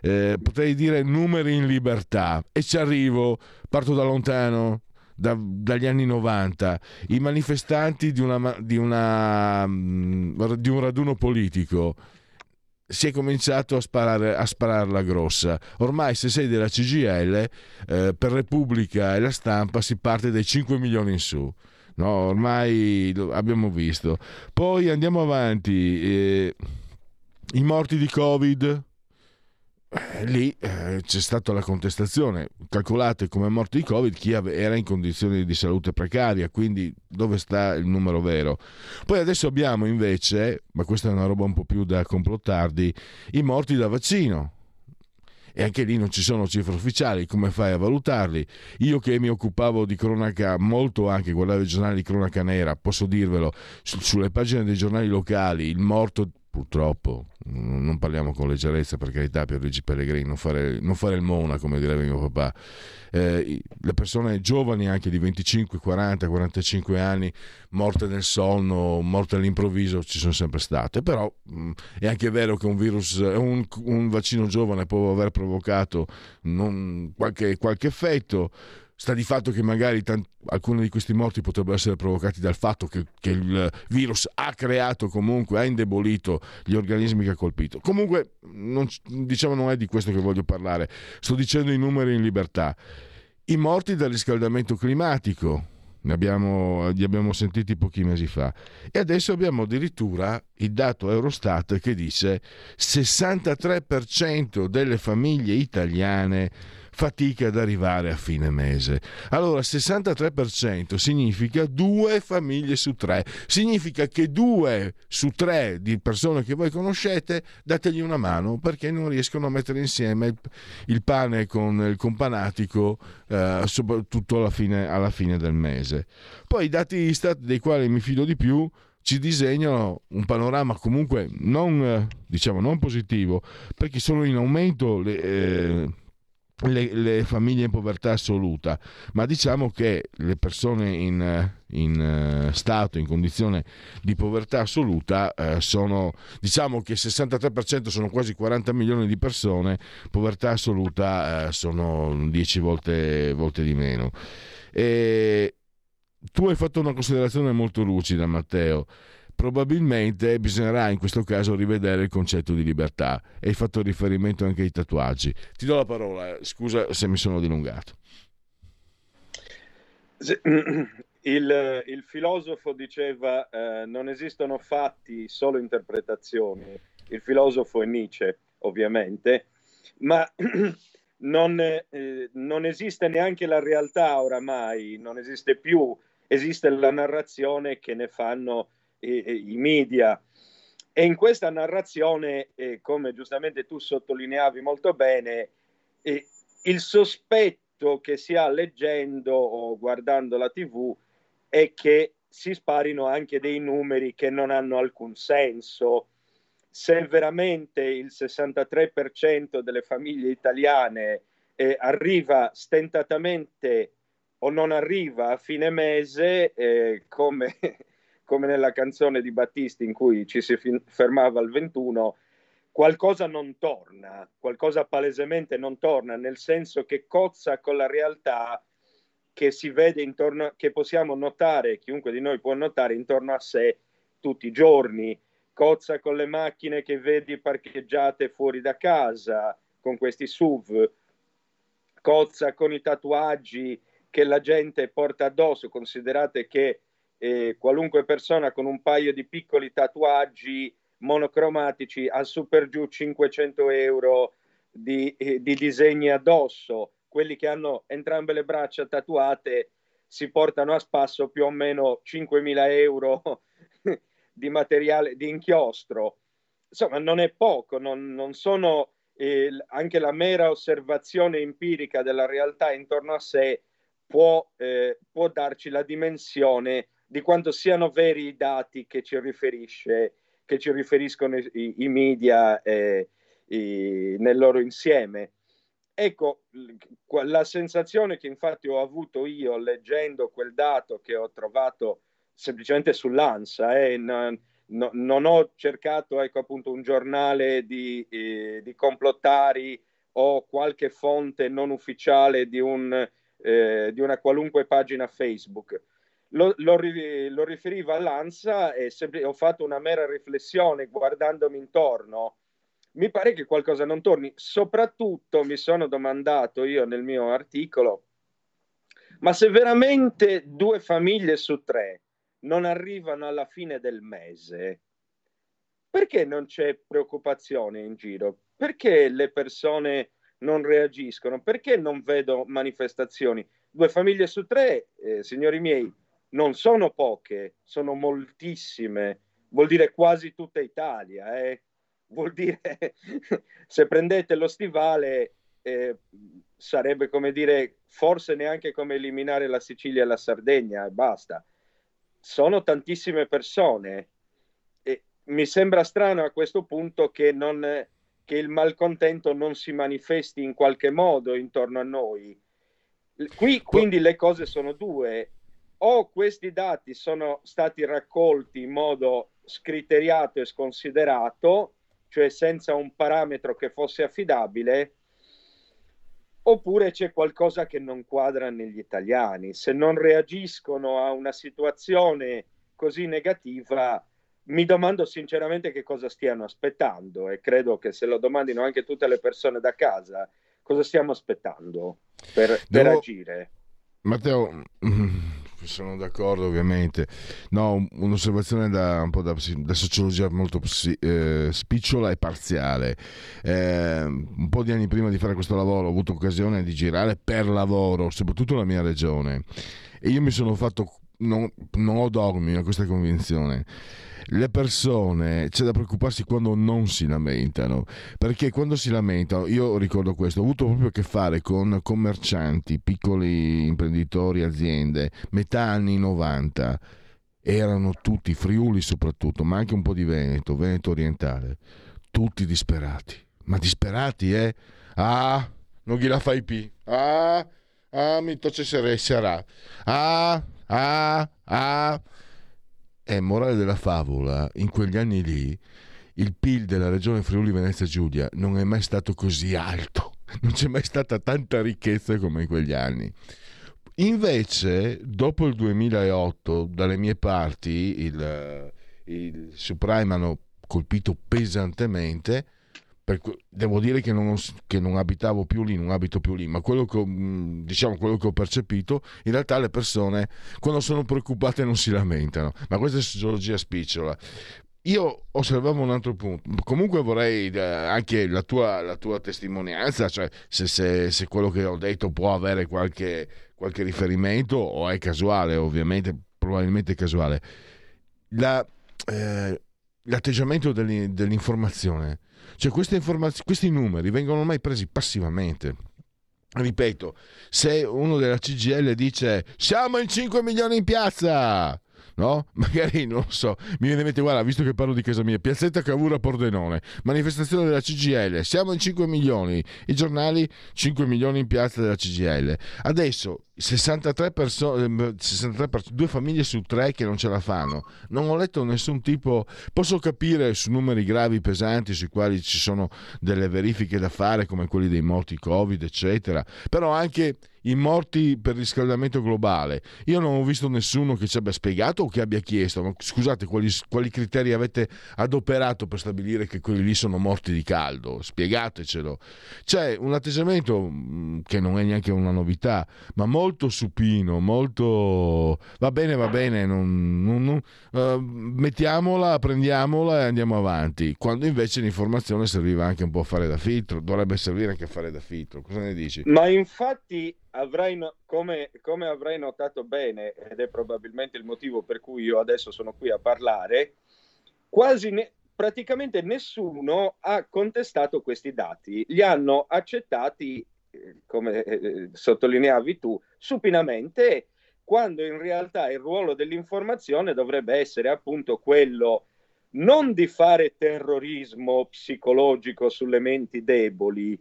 [0.00, 4.82] Eh, potrei dire numeri in libertà e ci arrivo, parto da lontano,
[5.16, 11.96] da, dagli anni 90 i manifestanti di, una, di, una, mm, di un raduno politico
[12.86, 15.58] si è cominciato a sparare, a spararla grossa.
[15.78, 17.34] Ormai se sei della CGL,
[17.88, 21.52] eh, per Repubblica e la stampa si parte dai 5 milioni in su.
[21.96, 24.18] No, ormai abbiamo visto.
[24.52, 26.02] Poi andiamo avanti.
[26.02, 26.56] Eh,
[27.54, 28.82] I morti di Covid,
[30.24, 32.48] lì eh, c'è stata la contestazione.
[32.68, 37.74] Calcolate come morti di Covid chi era in condizioni di salute precaria, quindi dove sta
[37.74, 38.58] il numero vero?
[39.04, 42.92] Poi adesso abbiamo invece, ma questa è una roba un po' più da complottardi,
[43.32, 44.52] i morti da vaccino.
[45.58, 48.46] E anche lì non ci sono cifre ufficiali, come fai a valutarli?
[48.80, 53.06] Io che mi occupavo di cronaca molto anche, guardavo i giornali di cronaca nera, posso
[53.06, 53.50] dirvelo,
[53.82, 59.82] sulle pagine dei giornali locali, il morto purtroppo, non parliamo con leggerezza per carità Pierluigi
[59.82, 62.54] Pellegrini, non fare, non fare il mona come direbbe mio papà,
[63.12, 67.30] eh, le persone giovani anche di 25, 40, 45 anni
[67.70, 72.56] morte nel sonno, morte all'improvviso ci sono sempre state, però mh, mm, è anche vero
[72.56, 76.06] che un virus, un, un vaccino giovane può aver provocato
[76.44, 78.50] non, qualche, qualche effetto,
[78.96, 82.86] sta di fatto che magari tant- alcuni di questi morti potrebbero essere provocati dal fatto
[82.86, 87.78] che, che, il virus ha creato comunque, ha indebolito gli organismi che ha colpito.
[87.80, 90.88] Comunque, non, diciamo, non è di questo che voglio parlare,
[91.20, 92.74] sto dicendo i numeri in libertà.
[93.44, 98.52] I morti dal riscaldamento climatico, ne abbiamo, li abbiamo sentiti pochi mesi fa.
[98.90, 102.40] E adesso abbiamo addirittura il dato Eurostat che dice
[102.78, 106.50] 63% delle famiglie italiane
[106.96, 109.02] fatica ad arrivare a fine mese.
[109.28, 113.22] Allora, 63% significa due famiglie su tre.
[113.46, 119.10] Significa che due su tre di persone che voi conoscete dategli una mano perché non
[119.10, 120.36] riescono a mettere insieme
[120.86, 122.96] il, pane con il companatico,
[123.28, 126.06] eh, soprattutto alla fine, alla fine del mese.
[126.46, 128.66] Poi i dati Istat, dei quali mi fido di più,
[129.02, 133.42] ci disegnano un panorama comunque non, diciamo, non positivo,
[133.74, 135.88] perché sono in aumento le, eh,
[136.64, 138.78] le, le, famiglie in povertà assoluta,
[139.12, 143.64] ma diciamo che le persone in, in uh, stato, in condizione
[144.02, 149.78] di povertà assoluta, uh, sono, diciamo che il 63% sono quasi 40 milioni di persone,
[150.10, 154.10] povertà assoluta uh, sono 10 volte, volte di meno.
[154.72, 155.56] E
[156.32, 158.86] tu hai fatto una considerazione molto lucida, Matteo
[159.36, 164.62] probabilmente bisognerà in questo caso rivedere il concetto di libertà e hai fatto riferimento anche
[164.62, 165.32] ai tatuaggi.
[165.56, 167.92] Ti do la parola, scusa se mi sono dilungato.
[171.26, 176.78] Il, il filosofo diceva eh, non esistono fatti, solo interpretazioni.
[177.08, 179.46] Il filosofo è Nietzsche, ovviamente,
[179.98, 180.24] ma
[181.18, 185.96] non, eh, non, esiste neanche la realtà oramai, non esiste più,
[186.28, 190.20] esiste la narrazione che ne fanno eh, i media.
[190.92, 195.50] E in questa narrazione, eh, come giustamente tu sottolineavi molto bene,
[196.02, 196.26] eh,
[196.62, 200.96] il sospetto che si ha leggendo o guardando la TV
[201.48, 206.08] è che si sparino anche dei numeri che non hanno alcun senso
[206.76, 211.22] se veramente il 63% delle famiglie italiane
[211.54, 213.92] eh, arriva stentatamente
[214.40, 217.56] o non arriva a fine mese, eh, come,
[218.26, 222.16] come, nella canzone di Battisti in cui ci si fermava al 21,
[222.70, 228.62] qualcosa non torna, qualcosa palesemente non torna, nel senso che cozza con la realtà
[229.32, 233.78] che si vede intorno, che possiamo notare, chiunque di noi può notare intorno a sé
[234.20, 235.18] tutti i giorni.
[235.52, 240.90] Cozza con le macchine che vedi parcheggiate fuori da casa, con questi SUV,
[242.02, 246.80] cozza con i tatuaggi che la gente porta addosso, considerate che
[247.18, 253.70] eh, qualunque persona con un paio di piccoli tatuaggi monocromatici ha su per giù 500
[253.70, 254.34] euro
[254.70, 259.70] di, eh, di disegni addosso, quelli che hanno entrambe le braccia tatuate
[260.06, 263.42] si portano a spasso più o meno 5.000 euro
[264.32, 266.18] di materiale di inchiostro.
[266.68, 272.72] Insomma, non è poco, non, non sono eh, anche la mera osservazione empirica della realtà
[272.72, 273.62] intorno a sé
[274.06, 280.58] può, eh, può darci la dimensione di quanto siano veri i dati che ci, che
[280.58, 283.08] ci riferiscono i, i media eh,
[283.46, 285.32] i, nel loro insieme.
[285.94, 286.42] Ecco,
[287.24, 292.02] la sensazione che infatti ho avuto io leggendo quel dato che ho trovato
[292.34, 293.78] semplicemente sull'ANSA.
[293.78, 300.44] Eh, non, no, non ho cercato ecco, appunto, un giornale di, eh, di, complottari o
[300.44, 305.80] qualche fonte non ufficiale di, un, eh, di una qualunque pagina Facebook.
[306.30, 306.78] Lo, lo,
[307.30, 312.36] lo riferivo all'ANSA e sempre, ho fatto una mera riflessione guardandomi intorno.
[312.92, 314.32] Mi pare che qualcosa non torni.
[314.34, 318.06] Soprattutto mi sono domandato io nel mio articolo,
[319.20, 322.02] ma se veramente due famiglie su tre
[322.40, 324.80] non arrivano alla fine del mese,
[325.88, 328.38] perché non c'è preoccupazione in giro?
[328.56, 331.42] Perché le persone non reagiscono?
[331.42, 333.46] Perché non vedo manifestazioni?
[333.70, 335.90] Due famiglie su tre, eh, signori miei,
[336.30, 339.20] non sono poche, sono moltissime.
[339.48, 341.38] Vuol dire quasi tutta Italia.
[341.38, 341.62] Eh?
[342.08, 342.60] Vuol dire,
[343.66, 345.96] se prendete lo stivale, eh,
[346.56, 351.44] sarebbe come dire, forse neanche come eliminare la Sicilia e la Sardegna e basta
[352.26, 354.08] sono tantissime persone
[354.82, 357.86] e mi sembra strano a questo punto che, non,
[358.24, 362.36] che il malcontento non si manifesti in qualche modo intorno a noi.
[363.36, 365.34] Qui quindi le cose sono due.
[365.78, 371.74] O questi dati sono stati raccolti in modo scriteriato e sconsiderato,
[372.08, 374.94] cioè senza un parametro che fosse affidabile,
[376.42, 379.52] oppure c'è qualcosa che non quadra negli italiani.
[379.52, 384.02] Se non reagiscono a una situazione così negativa,
[384.44, 389.08] mi domando sinceramente che cosa stiano aspettando e credo che se lo domandino anche tutte
[389.08, 390.28] le persone da casa,
[390.62, 391.98] cosa stiamo aspettando
[392.32, 392.98] per, per Devo...
[392.98, 393.50] agire.
[394.02, 394.62] Matteo,
[395.66, 397.06] sono d'accordo ovviamente.
[397.50, 400.60] No, un'osservazione da, un po' da, da sociologia molto
[401.00, 402.96] eh, spicciola e parziale.
[403.42, 407.18] Eh, un po' di anni prima di fare questo lavoro ho avuto occasione di girare
[407.22, 409.44] per lavoro, soprattutto la mia regione.
[410.00, 413.64] E io mi sono fatto, non, non ho dogmi a questa convinzione
[414.30, 417.84] le persone c'è da preoccuparsi quando non si lamentano,
[418.18, 422.80] perché quando si lamentano, io ricordo questo, ho avuto proprio a che fare con commercianti,
[422.80, 426.80] piccoli imprenditori, aziende, metà anni 90,
[427.40, 431.58] erano tutti friuli soprattutto, ma anche un po' di Veneto, Veneto orientale,
[432.10, 434.54] tutti disperati, ma disperati eh?
[434.94, 435.48] Ah,
[435.84, 437.46] non gliela fai più, ah,
[437.90, 438.64] ah, mi tocce
[438.98, 439.44] sarà,
[439.84, 442.02] ah, ah, ah
[443.06, 445.56] è morale della favola, in quegli anni lì
[446.14, 450.66] il PIL della regione Friuli Venezia Giulia non è mai stato così alto, non c'è
[450.66, 453.10] mai stata tanta ricchezza come in quegli anni.
[453.98, 458.72] Invece, dopo il 2008, dalle mie parti, il,
[459.04, 462.44] il subprime hanno colpito pesantemente
[463.06, 464.34] per, devo dire che non,
[464.66, 467.96] che non, abitavo più lì, non abito più lì, ma quello che, ho, mm, diciamo,
[467.96, 470.28] quello che ho percepito, in realtà le persone
[470.58, 474.18] quando sono preoccupate non si lamentano, ma questa è sociologia spicciola.
[474.82, 476.50] io osservavo un altro punto.
[476.64, 481.64] Comunque vorrei eh, anche la tua, la tua testimonianza, cioè se, se, se, quello che
[481.64, 487.40] ho detto può avere qualche, qualche riferimento o è casuale, ovviamente, probabilmente casuale.
[488.30, 488.66] La,
[489.06, 489.60] eh,
[490.06, 492.20] l'atteggiamento dell'informazione,
[492.56, 495.74] cioè informaz- questi numeri vengono mai presi passivamente.
[496.48, 497.16] Ripeto,
[497.50, 501.78] se uno della CGL dice siamo in 5 milioni in piazza,
[502.16, 502.46] no?
[502.54, 505.82] Magari non so, mi viene in mente, guarda, visto che parlo di casa mia, Piazzetta
[505.82, 511.80] Cavura Pordenone, manifestazione della CGL, siamo in 5 milioni, i giornali 5 milioni in piazza
[511.80, 512.56] della CGL.
[512.82, 517.84] Adesso 63 persone, 63 pers- due famiglie su tre che non ce la fanno.
[518.08, 519.46] Non ho letto nessun tipo.
[519.72, 522.88] Posso capire su numeri gravi, pesanti, sui quali ci sono
[523.18, 526.44] delle verifiche da fare, come quelli dei morti Covid, eccetera.
[526.68, 529.82] Però anche i morti per riscaldamento globale.
[530.06, 533.46] Io non ho visto nessuno che ci abbia spiegato o che abbia chiesto, ma scusate,
[533.46, 538.22] quali, quali criteri avete adoperato per stabilire che quelli lì sono morti di caldo?
[538.22, 539.18] Spiegatecelo.
[539.64, 545.90] C'è un atteggiamento mm, che non è neanche una novità, ma molto supino, molto va
[545.90, 547.60] bene, va bene, non, non, non,
[547.92, 551.14] uh, mettiamola, prendiamola e andiamo avanti.
[551.18, 554.88] Quando invece l'informazione serviva anche un po' a fare da filtro, dovrebbe servire anche a
[554.88, 555.62] fare da filtro.
[555.62, 556.22] Cosa ne dici?
[556.24, 562.00] Ma infatti avrai no- come, come avrai notato bene, ed è probabilmente il motivo per
[562.00, 563.94] cui io adesso sono qui a parlare,
[564.68, 572.98] quasi ne- praticamente nessuno ha contestato questi dati, li hanno accettati, eh, come eh, sottolineavi
[572.98, 574.48] tu, supinamente,
[574.84, 579.26] quando in realtà il ruolo dell'informazione dovrebbe essere appunto quello
[579.70, 584.38] non di fare terrorismo psicologico sulle menti deboli,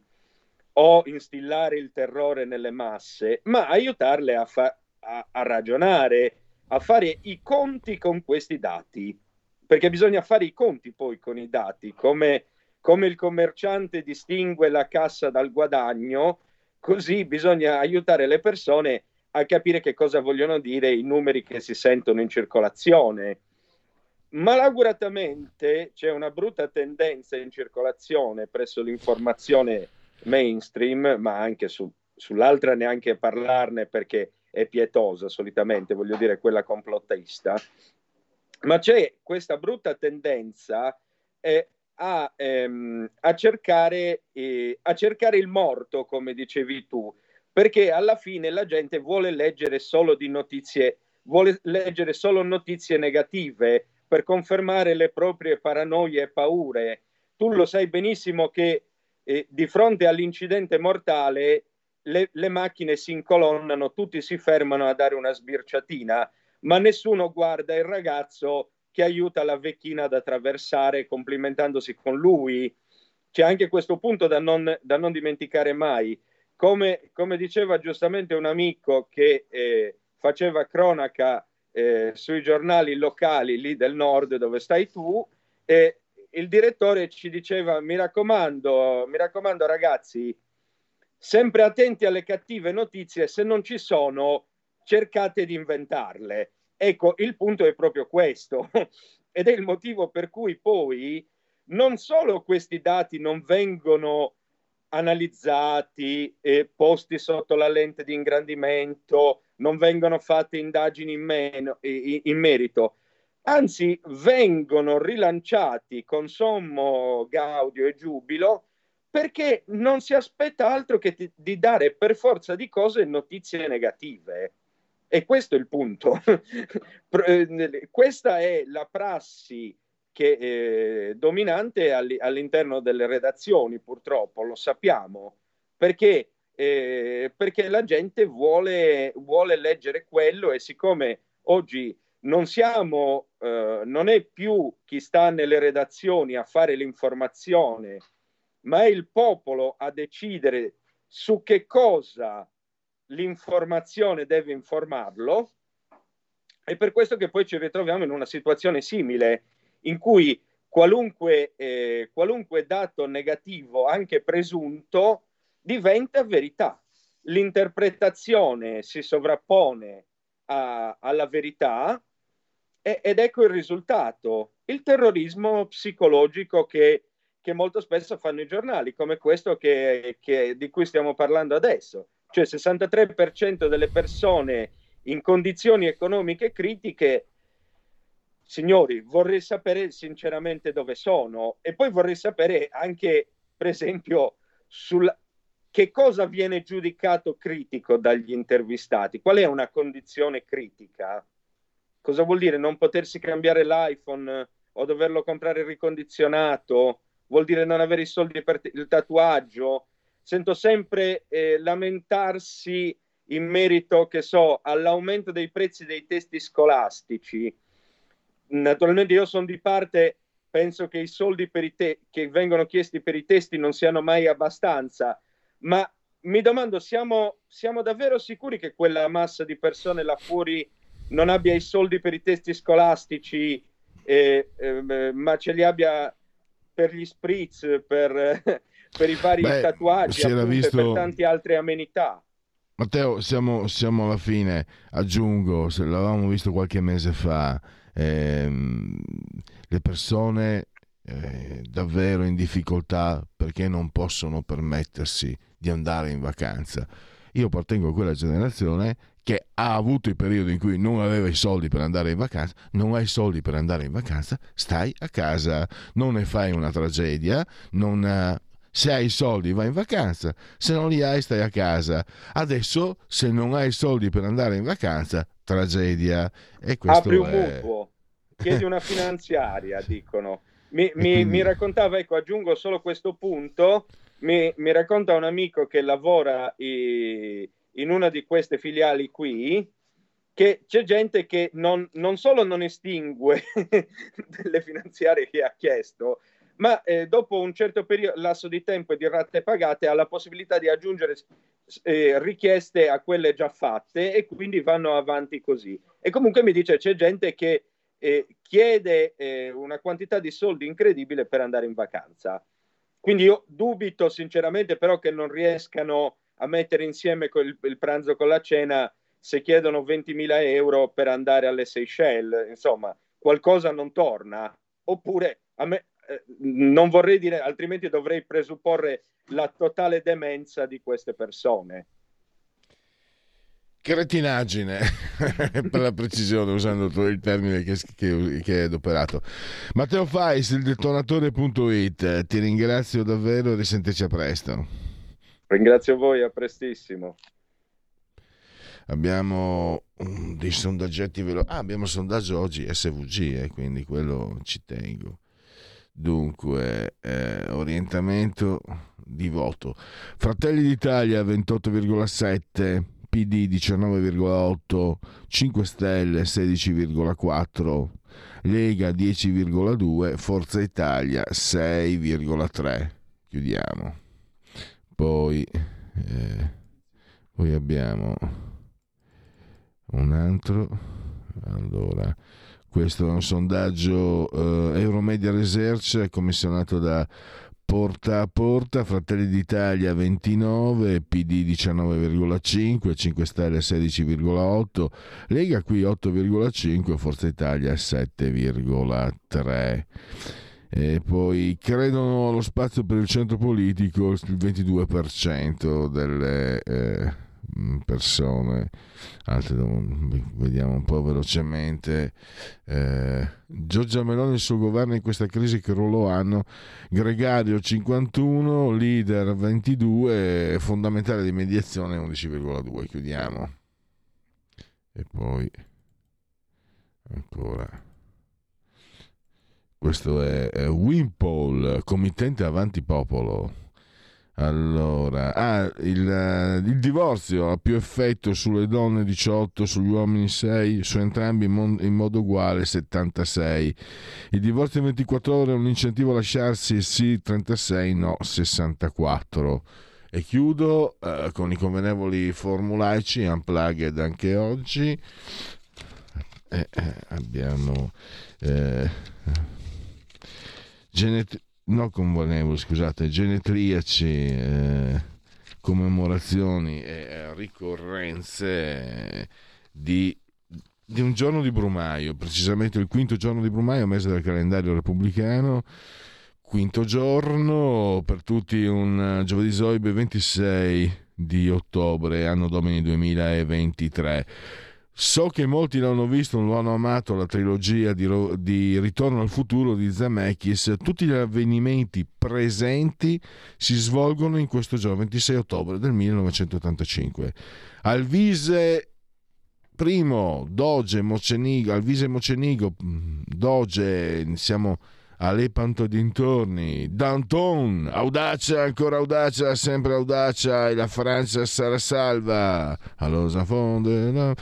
[0.78, 6.38] o instillare il terrore nelle masse, ma aiutarle a, fa- a, a ragionare,
[6.70, 9.18] a fare i conti con questi dati,
[9.66, 12.46] perché bisogna fare i conti poi con i dati, come,
[12.82, 16.40] come il commerciante distingue la cassa dal guadagno,
[16.80, 21.74] così bisogna aiutare le persone a capire che cosa vogliono dire i numeri che si
[21.74, 23.40] sentono in circolazione.
[24.30, 29.90] Malauguratamente c'è una brutta tendenza in circolazione presso l'informazione
[30.24, 37.62] mainstream, ma anche su, sull'altra neanche parlarne perché è pietosa solitamente, voglio dire quella complottista,
[38.62, 40.98] ma c'è questa brutta tendenza
[41.42, 47.14] eh, a, ehm, a, cercare, eh, a cercare il morto, come dicevi tu,
[47.52, 53.86] perché alla fine la gente vuole leggere solo di notizie, vuole leggere solo notizie negative
[54.08, 57.02] per confermare le proprie paranoie e paure.
[57.36, 58.84] Tu lo sai benissimo che
[59.26, 61.66] eh, di fronte all'incidente mortale
[62.04, 67.76] le, le macchine si incolonnano, tutti si fermano a dare una sbirciatina, ma nessuno guarda
[67.76, 72.74] il ragazzo che aiuta la vecchina ad attraversare complimentandosi con lui.
[73.32, 76.18] C'è anche questo punto da non, da non dimenticare mai.
[76.56, 83.76] Come, come, diceva giustamente un amico che eh, faceva cronaca eh, sui giornali locali lì
[83.76, 85.28] del nord dove stai tu,
[85.66, 86.00] eh,
[86.36, 90.38] il direttore ci diceva mi raccomando, mi raccomando ragazzi,
[91.18, 94.48] sempre attenti alle cattive notizie, se non ci sono
[94.84, 96.52] cercate di inventarle.
[96.78, 98.70] Ecco, il punto è proprio questo
[99.32, 101.26] ed è il motivo per cui poi
[101.68, 104.36] non solo questi dati non vengono
[104.90, 112.22] analizzati e posti sotto la lente di ingrandimento, non vengono fatte indagini in, meno, in,
[112.24, 112.98] in merito,
[113.46, 118.66] anzi vengono rilanciati con sommo gaudio e giubilo
[119.10, 124.54] perché non si aspetta altro che ti, di dare per forza di cose notizie negative.
[125.08, 126.22] E questo è il punto.
[127.26, 129.74] Eh, questa è la prassi
[130.12, 135.38] che è eh, dominante all'interno delle redazioni, purtroppo, lo sappiamo,
[135.78, 143.82] perché, eh, perché la gente vuole, vuole leggere quello e siccome oggi non siamo, eh,
[143.86, 147.98] non è più chi sta nelle redazioni a fare l'informazione,
[148.62, 150.76] ma è il popolo a decidere
[151.08, 152.48] su che cosa
[153.08, 155.52] l'informazione deve informarlo.
[156.64, 159.44] È per questo che poi ci ritroviamo in una situazione simile,
[159.82, 165.26] in cui qualunque, eh, qualunque dato negativo, anche presunto,
[165.62, 166.82] diventa verità.
[167.28, 170.06] L'interpretazione si sovrappone
[170.46, 172.02] a, alla verità
[173.02, 177.06] ed ecco il risultato, il terrorismo psicologico che,
[177.42, 182.10] che molto spesso fanno i giornali, come questo che, che, di cui stiamo parlando adesso.
[182.30, 184.74] Cioè il 63% delle persone
[185.04, 187.30] in condizioni economiche critiche
[188.44, 194.36] signori, vorrei sapere sinceramente dove sono e poi vorrei sapere anche, per esempio,
[194.68, 195.12] sul
[195.72, 201.26] che cosa viene giudicato critico dagli intervistati, qual è una condizione critica.
[202.06, 207.00] Cosa vuol dire non potersi cambiare l'iPhone o doverlo comprare ricondizionato?
[207.26, 209.88] Vuol dire non avere i soldi per il tatuaggio?
[210.22, 212.96] Sento sempre eh, lamentarsi
[213.30, 217.52] in merito, che so, all'aumento dei prezzi dei testi scolastici
[218.48, 220.18] naturalmente io sono di parte,
[220.50, 225.20] penso che i soldi te- che vengono chiesti per i testi non siano mai abbastanza,
[225.60, 225.90] ma
[226.22, 230.70] mi domando, siamo, siamo davvero sicuri che quella massa di persone là fuori
[231.10, 233.64] non abbia i soldi per i testi scolastici,
[234.04, 236.14] eh, eh, ma ce li abbia
[236.74, 238.44] per gli spritz, per,
[238.98, 240.78] per i vari Beh, tatuaggi, appunto, visto...
[240.78, 242.22] per tante altre amenità?
[242.78, 247.60] Matteo, siamo, siamo alla fine, aggiungo, se l'avevamo visto qualche mese fa,
[247.94, 249.00] ehm,
[249.70, 250.68] le persone
[251.04, 256.86] eh, davvero in difficoltà perché non possono permettersi di andare in vacanza.
[257.34, 261.34] Io appartengo a quella generazione che ha avuto i periodi in cui non aveva i
[261.34, 265.68] soldi per andare in vacanza, non hai soldi per andare in vacanza, stai a casa,
[265.96, 270.90] non ne fai una tragedia, non, se hai i soldi vai in vacanza, se non
[270.90, 272.06] li hai stai a casa.
[272.34, 276.32] Adesso se non hai i soldi per andare in vacanza tragedia.
[276.62, 277.54] E questo Apri un è...
[277.54, 277.90] mutuo,
[278.38, 280.42] chiedi una finanziaria, dicono.
[280.70, 283.88] Mi, mi, mi, raccontava, ecco, aggiungo solo questo punto,
[284.20, 289.68] mi, mi racconta un amico che lavora i, in una di queste filiali qui,
[290.34, 293.44] che c'è gente che non, non solo non estingue
[294.44, 296.20] delle finanziarie che ha chiesto,
[296.58, 300.06] ma eh, dopo un certo periodo, lasso di tempo e di rate pagate ha la
[300.06, 301.16] possibilità di aggiungere
[301.84, 305.80] eh, richieste a quelle già fatte e quindi vanno avanti così.
[306.00, 307.66] E comunque mi dice c'è gente che
[307.98, 312.46] eh, chiede eh, una quantità di soldi incredibile per andare in vacanza.
[313.00, 318.28] Quindi io dubito sinceramente però che non riescano a mettere insieme il, il pranzo con
[318.28, 324.54] la cena se chiedono 20.000 euro per andare alle Seychelles, insomma, qualcosa non torna.
[324.84, 331.16] Oppure a me, eh, non vorrei dire, altrimenti dovrei presupporre la totale demenza di queste
[331.16, 331.88] persone.
[333.82, 334.80] Cretinaggine,
[335.70, 339.22] per la precisione, usando il termine che, che, che è adoperato.
[339.74, 344.95] Matteo Fais, il detonatore.it, ti ringrazio davvero e risentirci a presto.
[345.48, 347.16] Ringrazio voi, a prestissimo.
[348.88, 349.84] Abbiamo
[350.38, 351.50] dei sondaggetti veloci.
[351.50, 355.20] Ah, abbiamo sondaggio oggi SVG, eh, quindi quello ci tengo.
[355.92, 358.60] Dunque, eh, orientamento
[359.04, 359.76] di voto.
[360.18, 367.92] Fratelli d'Italia 28,7, PD 19,8, 5 Stelle 16,4,
[368.44, 372.92] Lega 10,2, Forza Italia 6,3.
[373.28, 374.04] Chiudiamo.
[374.96, 376.52] Poi, eh,
[377.32, 378.16] poi abbiamo
[379.88, 380.80] un altro.
[381.44, 382.16] Allora,
[382.70, 387.06] questo è un sondaggio eh, Euromedia Research commissionato da
[387.66, 394.86] Porta a Porta, Fratelli d'Italia 29, PD 19,5, 5 Stelle 16,8,
[395.28, 400.45] Lega qui 8,5, Forza Italia 7,3.
[400.70, 406.62] E poi credono allo spazio per il centro politico il 22% delle...
[406.64, 407.24] Eh,
[407.86, 408.70] persone,
[409.26, 409.56] altre
[410.34, 412.14] vediamo un po' velocemente.
[412.66, 416.44] Eh, Giorgia Meloni e il suo governo in questa crisi che ruolo hanno?
[416.90, 422.88] Gregario 51, leader 22, fondamentale di mediazione 11,2.
[422.88, 423.54] Chiudiamo.
[424.94, 425.50] E poi
[427.14, 427.85] ancora.
[429.86, 433.54] Questo è, Wimpole, committente avanti popolo.
[434.38, 440.84] Allora, ah, il, eh, il, divorzio ha più effetto sulle donne 18, sugli uomini 6,
[440.84, 443.76] su entrambi in, modo uguale 76.
[444.32, 449.64] Il divorzio in 24 ore è un incentivo a lasciarsi sì 36, no 64.
[450.10, 455.00] E chiudo eh, con i convenevoli formulaici, unplugged anche oggi.
[456.50, 457.92] Eh, eh, abbiamo...
[460.26, 465.04] Eh, genet- no convenevoli, scusate, genetriaci, eh,
[465.60, 469.28] commemorazioni e ricorrenze
[469.72, 470.16] di,
[470.86, 475.64] di, un giorno di Brumaio, precisamente il quinto giorno di Brumaio, mese del calendario repubblicano.
[476.42, 484.26] Quinto giorno per tutti un giovedì Zoibe 26 di ottobre, anno domini 2023.
[484.98, 488.08] So che molti l'hanno visto, non hanno amato la trilogia di,
[488.40, 490.76] di, Ritorno al futuro di Zemeckis.
[490.82, 493.20] Tutti gli avvenimenti presenti
[493.58, 497.34] si svolgono in questo giorno, 26 ottobre del 1985.
[497.82, 498.92] Alvise
[499.76, 504.78] primo, Doge, Mocenigo, Alvise Mocenigo, mm, Doge, siamo
[505.18, 512.78] a Lepanto dintorni, Danton, audacia, ancora audacia, sempre audacia e la Francia sarà salva.
[512.96, 514.34] Allora, fonde, no?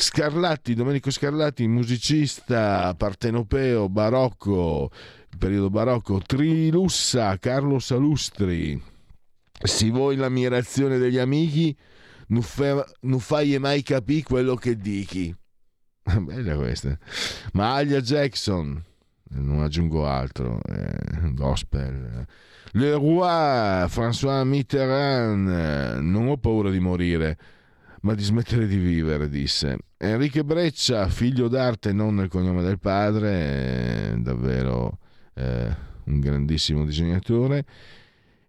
[0.00, 4.92] Scarlatti, Domenico Scarlatti, musicista partenopeo, barocco,
[5.36, 8.80] periodo barocco, Trilussa, Carlo Salustri.
[9.60, 11.76] Si vuoi l'ammirazione degli amici,
[12.28, 12.42] non,
[13.18, 15.34] fai mai capire quello che dichi.
[16.20, 16.96] Bella questa.
[17.54, 18.80] Ma Jackson,
[19.30, 22.24] non aggiungo altro, eh, gospel.
[22.70, 27.36] Le Roi, François Mitterrand, non ho paura di morire
[28.02, 29.78] ma di smettere di vivere, disse.
[29.96, 34.98] Enrique Breccia, figlio d'arte non nel cognome del padre, davvero
[35.34, 35.74] eh,
[36.04, 37.64] un grandissimo disegnatore.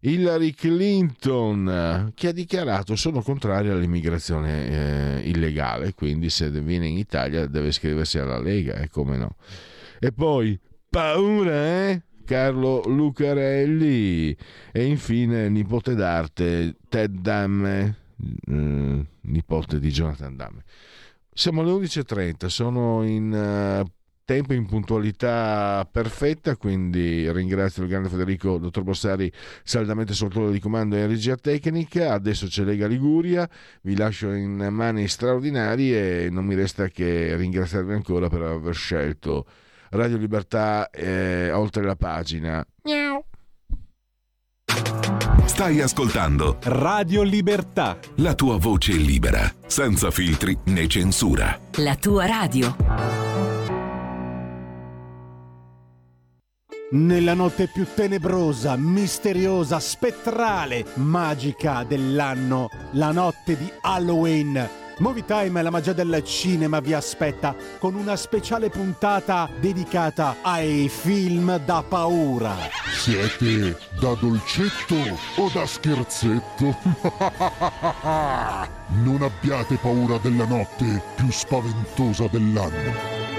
[0.02, 7.46] Hillary Clinton, che ha dichiarato sono contrario all'immigrazione eh, illegale, quindi se viene in Italia
[7.48, 9.36] deve iscriversi alla Lega, e come no.
[10.00, 10.58] E poi,
[10.90, 12.04] paura, eh?
[12.24, 14.38] Carlo Lucarelli
[14.72, 18.09] e infine nipote d'arte Ted Damme
[18.48, 20.64] eh, nipote di Jonathan Damme.
[21.32, 23.90] Siamo alle 11.30, sono in uh,
[24.26, 29.32] tempo in puntualità perfetta, quindi ringrazio il grande Federico, dottor Bossari,
[29.64, 32.14] saldamente sotto di comando in regia tecnica.
[32.14, 33.50] Adesso c'è Lega Liguria,
[33.82, 39.48] vi lascio in mani straordinarie e non mi resta che ringraziarvi ancora per aver scelto
[39.92, 42.64] Radio Libertà eh, oltre la pagina.
[42.84, 43.09] Miau.
[45.60, 48.00] Stai ascoltando Radio Libertà.
[48.20, 51.60] La tua voce libera, senza filtri né censura.
[51.80, 52.78] La tua radio.
[56.92, 64.66] Nella notte più tenebrosa, misteriosa, spettrale, magica dell'anno, la notte di Halloween
[65.00, 70.90] Movie Time e la magia del cinema vi aspetta con una speciale puntata dedicata ai
[70.90, 72.56] film da paura.
[72.98, 74.96] Siete da dolcetto
[75.38, 76.76] o da scherzetto?
[79.02, 83.39] non abbiate paura della notte più spaventosa dell'anno.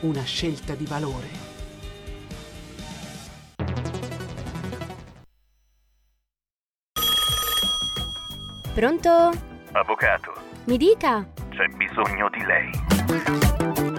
[0.00, 1.26] una scelta di valore.
[8.74, 9.32] Pronto?
[9.72, 10.32] Avvocato.
[10.66, 11.26] Mi dica.
[11.50, 12.97] C'è bisogno di lei.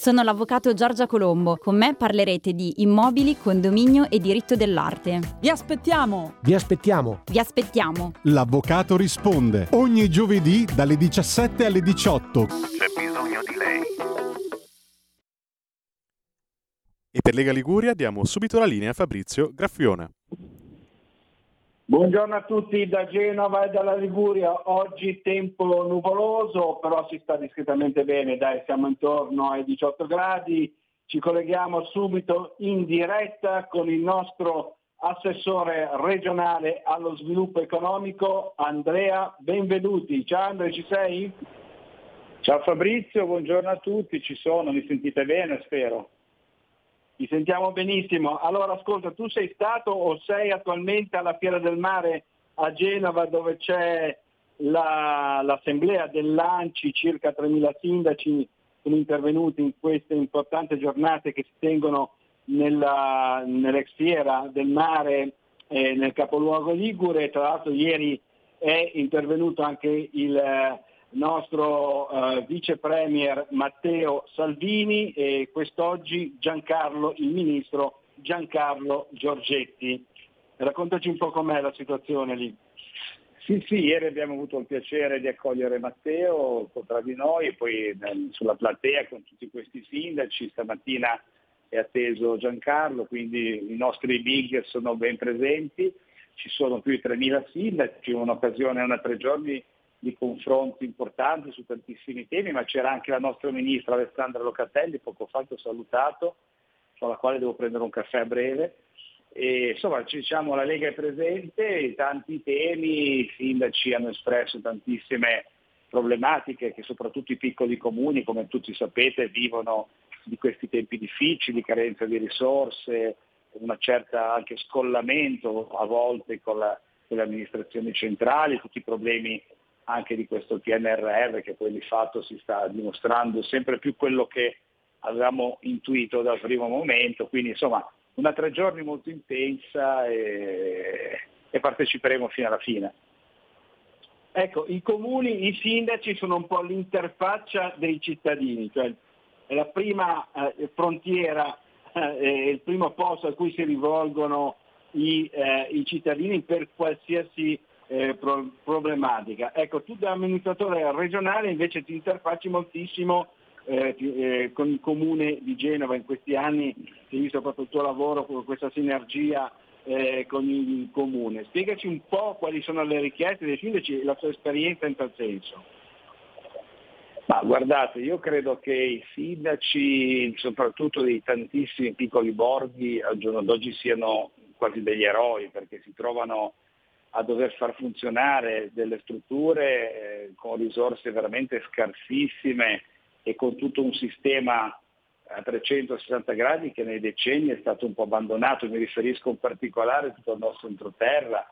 [0.00, 1.58] Sono l'avvocato Giorgia Colombo.
[1.58, 5.36] Con me parlerete di immobili, condominio e diritto dell'arte.
[5.40, 6.36] Vi aspettiamo!
[6.40, 7.24] Vi aspettiamo!
[7.26, 8.12] Vi aspettiamo!
[8.22, 12.46] L'avvocato risponde ogni giovedì dalle 17 alle 18.
[12.46, 12.54] C'è
[12.96, 13.82] bisogno di lei.
[17.10, 20.10] E per Lega Liguria diamo subito la linea a Fabrizio Graffiona.
[21.90, 24.70] Buongiorno a tutti da Genova e dalla Liguria.
[24.70, 30.72] Oggi tempo nuvoloso, però si sta discretamente bene, dai, siamo intorno ai 18 gradi.
[31.06, 40.24] Ci colleghiamo subito in diretta con il nostro assessore regionale allo sviluppo economico Andrea Benvenuti.
[40.24, 41.32] Ciao Andrea, ci sei?
[42.38, 46.10] Ciao Fabrizio, buongiorno a tutti, ci sono, mi sentite bene spero.
[47.20, 48.38] Ti sentiamo benissimo.
[48.38, 53.58] Allora ascolta, tu sei stato o sei attualmente alla Fiera del Mare a Genova dove
[53.58, 54.18] c'è
[54.56, 58.48] la, l'assemblea dell'ANCI, circa 3.000 sindaci
[58.82, 62.12] sono intervenuti in queste importanti giornate che si tengono
[62.44, 65.34] nella, nell'ex Fiera del Mare
[65.68, 67.28] eh, nel capoluogo Ligure.
[67.28, 68.18] Tra l'altro ieri
[68.56, 70.42] è intervenuto anche il
[71.10, 80.04] nostro eh, vice premier Matteo Salvini e quest'oggi Giancarlo, il ministro Giancarlo Giorgetti.
[80.56, 82.56] Raccontaci un po' com'è la situazione lì.
[83.38, 87.96] Sì, sì, ieri abbiamo avuto il piacere di accogliere Matteo tra di noi e poi
[87.98, 90.50] nel, sulla platea con tutti questi sindaci.
[90.50, 91.20] Stamattina
[91.68, 95.92] è atteso Giancarlo, quindi i nostri big sono ben presenti.
[96.34, 99.62] Ci sono più di 3.000 sindaci, un'occasione, una tre giorni
[100.02, 105.26] di confronti importanti su tantissimi temi, ma c'era anche la nostra ministra Alessandra Locatelli, poco
[105.26, 106.36] fa che ho salutato,
[106.98, 108.76] con la quale devo prendere un caffè a breve.
[109.32, 115.44] E, insomma, diciamo, la Lega è presente, tanti temi, i sindaci hanno espresso tantissime
[115.90, 119.88] problematiche che soprattutto i piccoli comuni, come tutti sapete, vivono
[120.24, 123.16] di questi tempi difficili, carenza di risorse,
[123.52, 129.42] una certa anche scollamento a volte con, la, con le amministrazioni centrali, tutti i problemi
[129.92, 134.58] anche di questo PNRR che poi di fatto si sta dimostrando sempre più quello che
[135.00, 137.84] avevamo intuito dal primo momento, quindi insomma
[138.14, 141.20] una tre giorni molto intensa e,
[141.50, 142.92] e parteciperemo fino alla fine.
[144.32, 148.92] Ecco, i comuni, i sindaci sono un po' l'interfaccia dei cittadini, cioè
[149.46, 151.58] è la prima eh, frontiera,
[151.92, 154.56] eh, il primo posto a cui si rivolgono
[154.92, 157.58] i, eh, i cittadini per qualsiasi
[157.90, 159.52] eh, pro- problematica.
[159.52, 163.32] Ecco, tu da amministratore regionale invece ti interfacci moltissimo
[163.64, 166.72] eh, eh, con il comune di Genova in questi anni,
[167.08, 171.44] si è visto proprio il tuo lavoro questa sinergia eh, con il comune.
[171.44, 175.12] Spiegaci un po' quali sono le richieste dei sindaci e la tua esperienza in tal
[175.16, 175.64] senso.
[177.26, 183.72] Ma guardate, io credo che i sindaci, soprattutto dei tantissimi piccoli borghi, al giorno d'oggi
[183.72, 186.54] siano quasi degli eroi perché si trovano
[187.10, 192.82] a dover far funzionare delle strutture eh, con risorse veramente scarsissime
[193.22, 194.74] e con tutto un sistema
[195.32, 200.08] a 360 gradi che nei decenni è stato un po' abbandonato, mi riferisco in particolare
[200.08, 201.48] a tutto il nostro entroterra,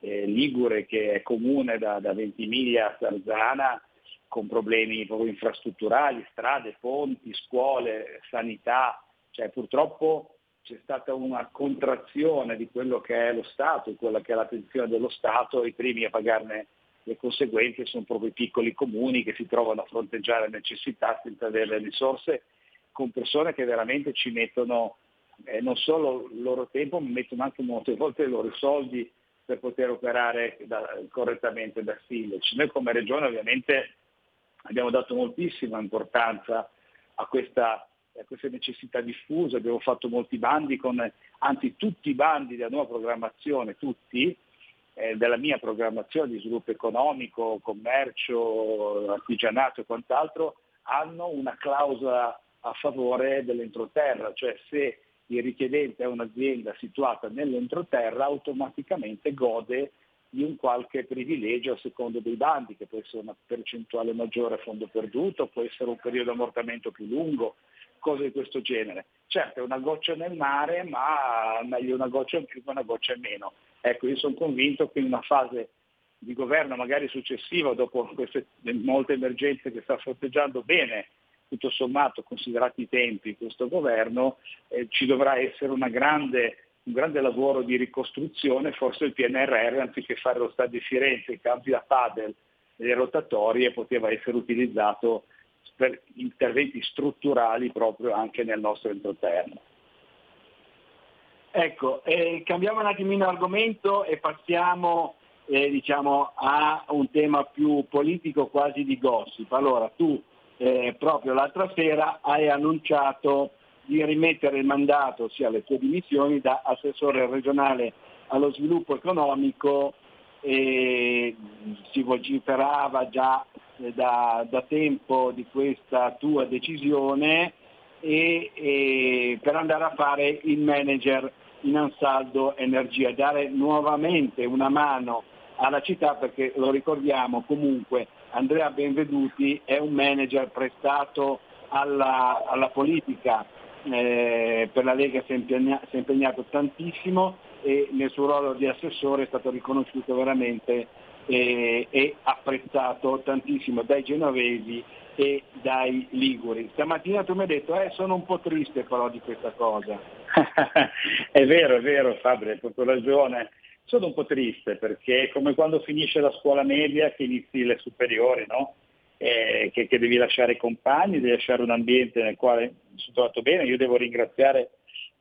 [0.00, 3.80] eh, Ligure che è comune da, da Ventimiglia a Sarzana,
[4.28, 12.68] con problemi proprio infrastrutturali, strade, ponti, scuole, sanità, cioè purtroppo c'è stata una contrazione di
[12.70, 16.10] quello che è lo Stato, di quella che è l'attenzione dello Stato, i primi a
[16.10, 16.66] pagarne
[17.04, 21.66] le conseguenze sono proprio i piccoli comuni che si trovano a fronteggiare necessità senza avere
[21.66, 22.44] le risorse
[22.92, 24.98] con persone che veramente ci mettono
[25.44, 29.10] eh, non solo il loro tempo, ma mettono anche molte volte i loro soldi
[29.44, 32.54] per poter operare da, correttamente da sindaci.
[32.56, 33.94] Noi come regione ovviamente
[34.62, 36.70] abbiamo dato moltissima importanza
[37.14, 37.88] a questa
[38.26, 43.76] queste necessità diffuse, abbiamo fatto molti bandi con, anzi tutti i bandi della nuova programmazione,
[43.76, 44.36] tutti,
[44.94, 52.72] eh, della mia programmazione di sviluppo economico, commercio, artigianato e quant'altro, hanno una clausola a
[52.74, 59.92] favore dell'entroterra, cioè se il richiedente è un'azienda situata nell'entroterra automaticamente gode
[60.28, 64.58] di un qualche privilegio a secondo dei bandi, che può essere una percentuale maggiore a
[64.58, 67.56] fondo perduto, può essere un periodo di ammortamento più lungo,
[68.02, 69.06] cose di questo genere.
[69.28, 73.14] Certo è una goccia nel mare, ma meglio una goccia in più che una goccia
[73.14, 73.52] in meno.
[73.80, 75.70] Ecco, io sono convinto che in una fase
[76.18, 81.08] di governo magari successiva, dopo queste molte emergenze che sta fronteggiando bene,
[81.48, 84.38] tutto sommato, considerati i tempi, questo governo,
[84.68, 90.38] eh, ci dovrà essere grande, un grande lavoro di ricostruzione, forse il PNRR, anziché fare
[90.38, 92.34] lo stadio di Firenze, i campi da padel
[92.76, 95.24] le rotatorie, poteva essere utilizzato
[95.76, 99.60] per interventi strutturali proprio anche nel nostro entroterno.
[101.50, 108.46] Ecco, eh, cambiamo un attimino argomento e passiamo eh, diciamo, a un tema più politico
[108.46, 109.52] quasi di gossip.
[109.52, 110.20] Allora, tu
[110.56, 113.52] eh, proprio l'altra sera hai annunciato
[113.84, 117.92] di rimettere il mandato, ossia le tue dimissioni, da assessore regionale
[118.28, 119.94] allo sviluppo economico
[120.40, 121.36] e
[121.90, 123.44] si vociferava già
[123.94, 127.52] da, da, tempo di questa tua decisione
[128.00, 131.30] e, e per andare a fare il manager
[131.62, 135.24] in Ansaldo Energia, dare nuovamente una mano
[135.56, 143.44] alla città perché lo ricordiamo comunque Andrea Benveduti è un manager prestato alla, alla politica,
[143.84, 148.54] eh, per la Lega si è, impegna, si è, impegnato tantissimo e nel suo ruolo
[148.54, 150.86] di assessore è stato riconosciuto veramente
[151.26, 154.82] eh, e apprezzato tantissimo dai genovesi
[155.14, 156.70] e dai liguri.
[156.72, 159.98] Stamattina tu mi hai detto, eh, sono un po' triste però di questa cosa.
[161.32, 163.50] è vero, è vero Fabio, hai proprio ragione.
[163.84, 167.78] Sono un po' triste perché è come quando finisce la scuola media che inizi le
[167.78, 168.74] superiori, no?
[169.22, 173.14] eh, che, che, devi lasciare i compagni, devi lasciare un ambiente nel quale mi sono
[173.14, 173.62] trovato bene.
[173.62, 174.70] Io devo ringraziare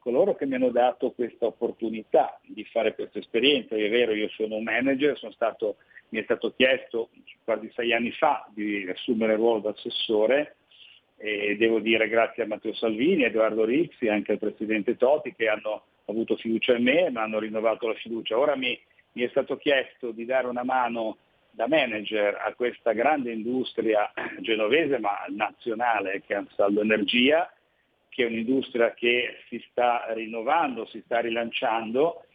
[0.02, 3.76] coloro che mi hanno dato questa opportunità di fare questa esperienza.
[3.76, 5.78] È vero, io sono un manager, sono stato,
[6.10, 7.10] mi è stato chiesto
[7.43, 10.56] quasi sei anni fa di assumere il ruolo d'assessore
[11.18, 15.47] e devo dire grazie a Matteo Salvini, Edoardo Rizzi e anche al Presidente Toti che
[15.47, 18.39] hanno avuto fiducia in me e mi hanno rinnovato la fiducia.
[18.39, 18.78] Ora mi,
[19.12, 21.18] mi è stato chiesto di dare una mano
[21.52, 27.54] da manager a questa grande industria genovese ma nazionale che è Ansaldo Energia,
[28.12, 32.26] che è un'industria che si sta rinnovando, si sta rilanciando.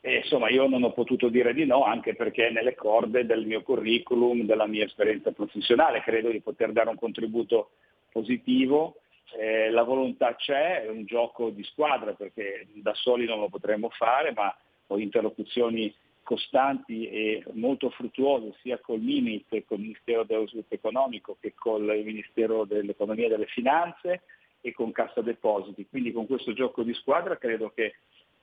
[0.00, 3.46] E insomma io non ho potuto dire di no anche perché è nelle corde del
[3.46, 7.70] mio curriculum, della mia esperienza professionale, credo di poter dare un contributo
[8.10, 9.02] positivo.
[9.38, 13.88] Eh, la volontà c'è, è un gioco di squadra perché da soli non lo potremmo
[13.90, 14.54] fare, ma
[14.88, 21.54] ho interlocuzioni costanti e molto fruttuose sia col MIMIT, col Ministero dello Sviluppo Economico che
[21.54, 24.22] col Ministero dell'Economia e delle Finanze
[24.60, 25.86] e con Cassa Depositi.
[25.88, 27.94] Quindi con questo gioco di squadra credo che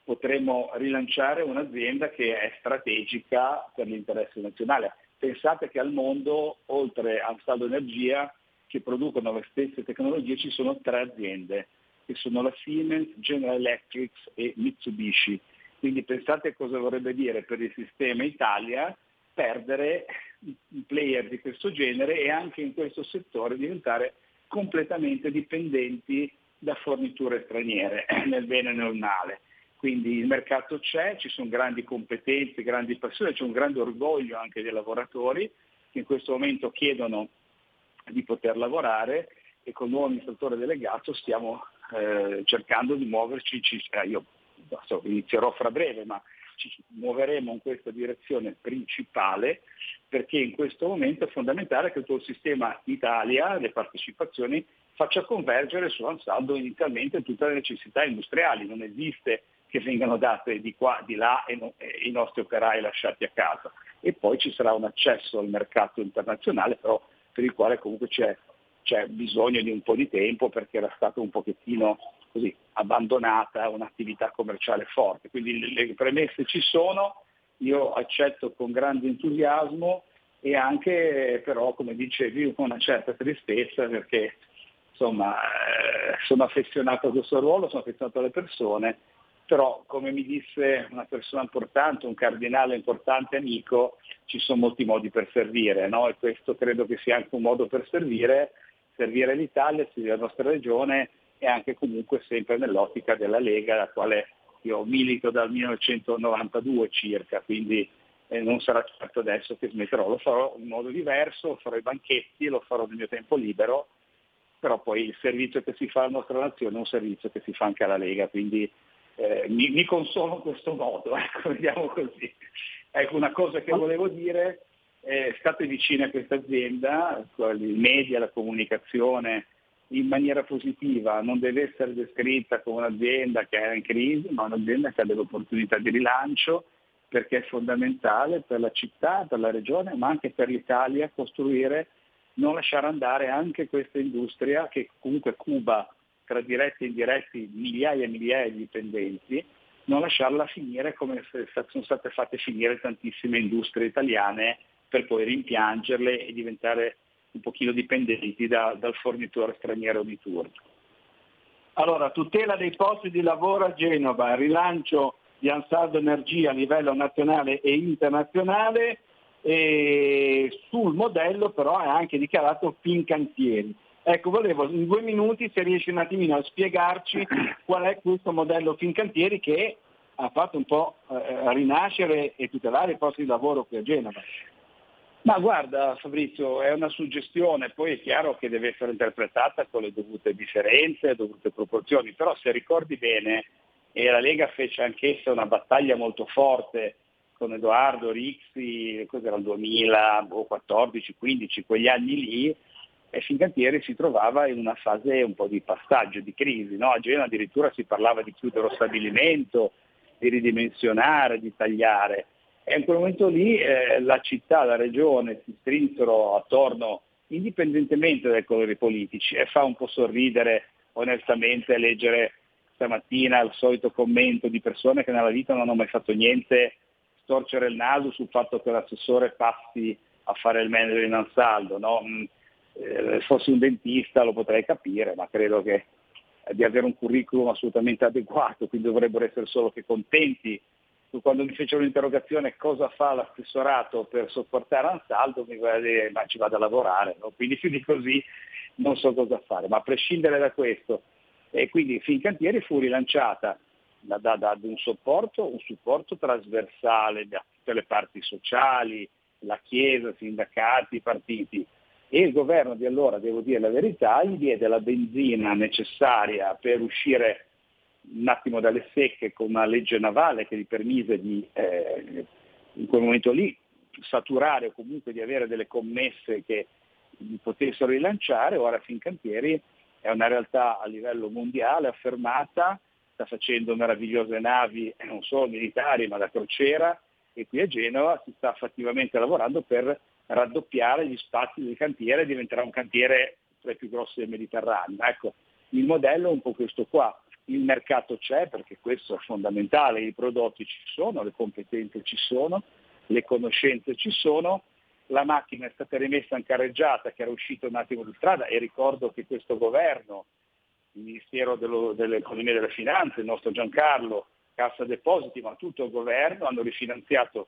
[0.03, 4.95] potremo rilanciare un'azienda che è strategica per l'interesse nazionale.
[5.17, 8.33] Pensate che al mondo, oltre a Stato Energia,
[8.67, 11.67] che producono le stesse tecnologie, ci sono tre aziende,
[12.05, 15.39] che sono la Siemens, General Electric e Mitsubishi.
[15.79, 18.95] Quindi pensate cosa vorrebbe dire per il sistema Italia
[19.33, 20.05] perdere
[20.39, 24.13] un player di questo genere e anche in questo settore diventare
[24.47, 29.41] completamente dipendenti da forniture straniere, nel bene e nel male.
[29.75, 34.63] Quindi il mercato c'è, ci sono grandi competenze, grandi passioni, c'è un grande orgoglio anche
[34.63, 35.49] dei lavoratori
[35.91, 37.29] che in questo momento chiedono
[38.09, 39.29] di poter lavorare
[39.63, 41.61] e con il nuovo amministratore delegato stiamo
[41.93, 44.25] eh, cercando di muoverci, ci, eh, io
[45.03, 46.21] inizierò fra breve, ma
[46.57, 49.61] ci muoveremo in questa direzione principale
[50.07, 55.89] perché in questo momento è fondamentale che tutto il sistema Italia, le partecipazioni, faccia convergere
[55.89, 58.65] su un saldo inizialmente tutte le necessità industriali.
[58.65, 62.81] Non esiste che vengano date di qua, di là e, no, e i nostri operai
[62.81, 63.71] lasciati a casa.
[63.99, 67.01] E poi ci sarà un accesso al mercato internazionale, però
[67.31, 68.35] per il quale comunque c'è,
[68.81, 71.99] c'è bisogno di un po' di tempo perché era stato un pochettino
[72.37, 75.29] così, abbandonata un'attività commerciale forte.
[75.29, 77.23] Quindi le premesse ci sono,
[77.57, 80.03] io accetto con grande entusiasmo
[80.39, 84.37] e anche però, come dicevi, con una certa tristezza perché
[84.91, 88.99] insomma eh, sono affezionato a questo ruolo, sono affezionato alle persone,
[89.45, 95.09] però come mi disse una persona importante, un cardinale importante amico, ci sono molti modi
[95.09, 96.07] per servire, no?
[96.07, 98.51] e questo credo che sia anche un modo per servire,
[98.95, 104.29] servire l'Italia, servire la nostra regione e anche comunque sempre nell'ottica della Lega, la quale
[104.61, 107.87] io milito dal 1992 circa, quindi
[108.27, 112.47] eh, non sarà certo adesso che smetterò, lo farò in modo diverso, farò i banchetti,
[112.47, 113.87] lo farò nel mio tempo libero,
[114.59, 117.53] però poi il servizio che si fa alla nostra nazione è un servizio che si
[117.53, 118.69] fa anche alla Lega, quindi
[119.15, 122.33] eh, mi, mi, consolo in questo modo, ecco, vediamo così.
[122.91, 124.65] Ecco, una cosa che volevo dire,
[125.01, 129.47] eh, state vicini a questa azienda, i media, la comunicazione,
[129.89, 134.91] in maniera positiva, non deve essere descritta come un'azienda che è in crisi, ma un'azienda
[134.91, 136.65] che ha delle opportunità di rilancio
[137.07, 141.87] perché è fondamentale per la città, per la regione, ma anche per l'Italia costruire,
[142.33, 145.87] non lasciare andare anche questa industria che comunque cuba
[146.25, 149.43] tra diretti e indiretti migliaia e migliaia di dipendenti,
[149.85, 151.23] non lasciarla finire come
[151.69, 154.57] sono state fatte finire tantissime industrie italiane
[154.89, 156.97] per poi rimpiangerle e diventare
[157.31, 160.51] un pochino dipendenti da, dal fornitore straniero di turno.
[161.73, 167.61] Allora, tutela dei posti di lavoro a Genova, rilancio di Ansaldo Energia a livello nazionale
[167.61, 169.01] e internazionale,
[169.41, 173.73] e sul modello però è anche dichiarato Fincantieri.
[174.03, 177.27] Ecco, volevo in due minuti se riesci un attimino a spiegarci
[177.65, 179.77] qual è questo modello Fincantieri che
[180.15, 184.19] ha fatto un po' eh, rinascere e tutelare i posti di lavoro qui a Genova.
[185.27, 189.91] Ma guarda Fabrizio, è una suggestione, poi è chiaro che deve essere interpretata con le
[189.91, 193.43] dovute differenze, le dovute proporzioni, però se ricordi bene,
[193.91, 196.95] e la Lega fece anch'essa una battaglia molto forte
[197.33, 202.55] con Edoardo Rixi, cos'era il 2014-15, quegli anni lì,
[203.09, 206.77] e Fincantieri si trovava in una fase un po' di passaggio, di crisi.
[206.77, 206.91] No?
[206.91, 209.73] A Genova addirittura si parlava di chiudere lo stabilimento,
[210.19, 212.27] di ridimensionare, di tagliare.
[212.69, 218.43] E in quel momento lì eh, la città, la regione si strinsero attorno, indipendentemente dai
[218.43, 222.33] colori politici, e fa un po' sorridere onestamente leggere
[222.73, 226.75] stamattina il solito commento di persone che nella vita non hanno mai fatto niente,
[227.21, 231.77] storcere il naso sul fatto che l'assessore passi a fare il manager in Ansaldo.
[231.77, 232.01] No?
[232.03, 232.23] Mm,
[232.73, 235.85] eh, fossi un dentista lo potrei capire, ma credo che
[236.51, 240.59] di avere un curriculum assolutamente adeguato, quindi dovrebbero essere solo che contenti.
[241.21, 246.25] Quando mi fecero l'interrogazione cosa fa l'assessorato per sopportare Ansaldo, mi va a dire ma
[246.25, 247.31] ci vado a lavorare, no?
[247.35, 248.23] quindi più di così
[248.75, 251.03] non so cosa fare, ma a prescindere da questo,
[251.49, 253.57] e quindi Fincantieri fu rilanciata
[253.99, 259.07] da, da, da un, supporto, un supporto trasversale da tutte le parti sociali,
[259.39, 261.65] la Chiesa, sindacati, partiti,
[262.09, 266.79] e il governo di allora, devo dire la verità, gli diede la benzina necessaria per
[266.79, 267.47] uscire
[268.13, 272.25] un attimo dalle secche con una legge navale che gli permise di, eh,
[272.73, 273.55] in quel momento lì,
[274.01, 276.67] saturare o comunque di avere delle commesse che
[277.17, 279.59] li potessero rilanciare, ora Fincantieri
[279.99, 282.79] è una realtà a livello mondiale affermata,
[283.13, 286.99] sta facendo meravigliose navi, non solo militari ma da crociera,
[287.33, 292.63] e qui a Genova si sta fattivamente lavorando per raddoppiare gli spazi del cantiere, diventerà
[292.63, 294.97] un cantiere tra i più grossi del Mediterraneo.
[294.99, 295.33] Ecco,
[295.69, 297.15] il modello è un po' questo qua.
[297.49, 302.61] Il mercato c'è perché questo è fondamentale, i prodotti ci sono, le competenze ci sono,
[303.07, 304.63] le conoscenze ci sono,
[305.07, 308.59] la macchina è stata rimessa in carreggiata che era uscita un attimo di strada e
[308.59, 310.25] ricordo che questo governo,
[310.93, 315.91] il Ministero dello, dell'Economia e delle Finanze, il nostro Giancarlo, Cassa Depositi, ma tutto il
[315.91, 317.47] governo hanno rifinanziato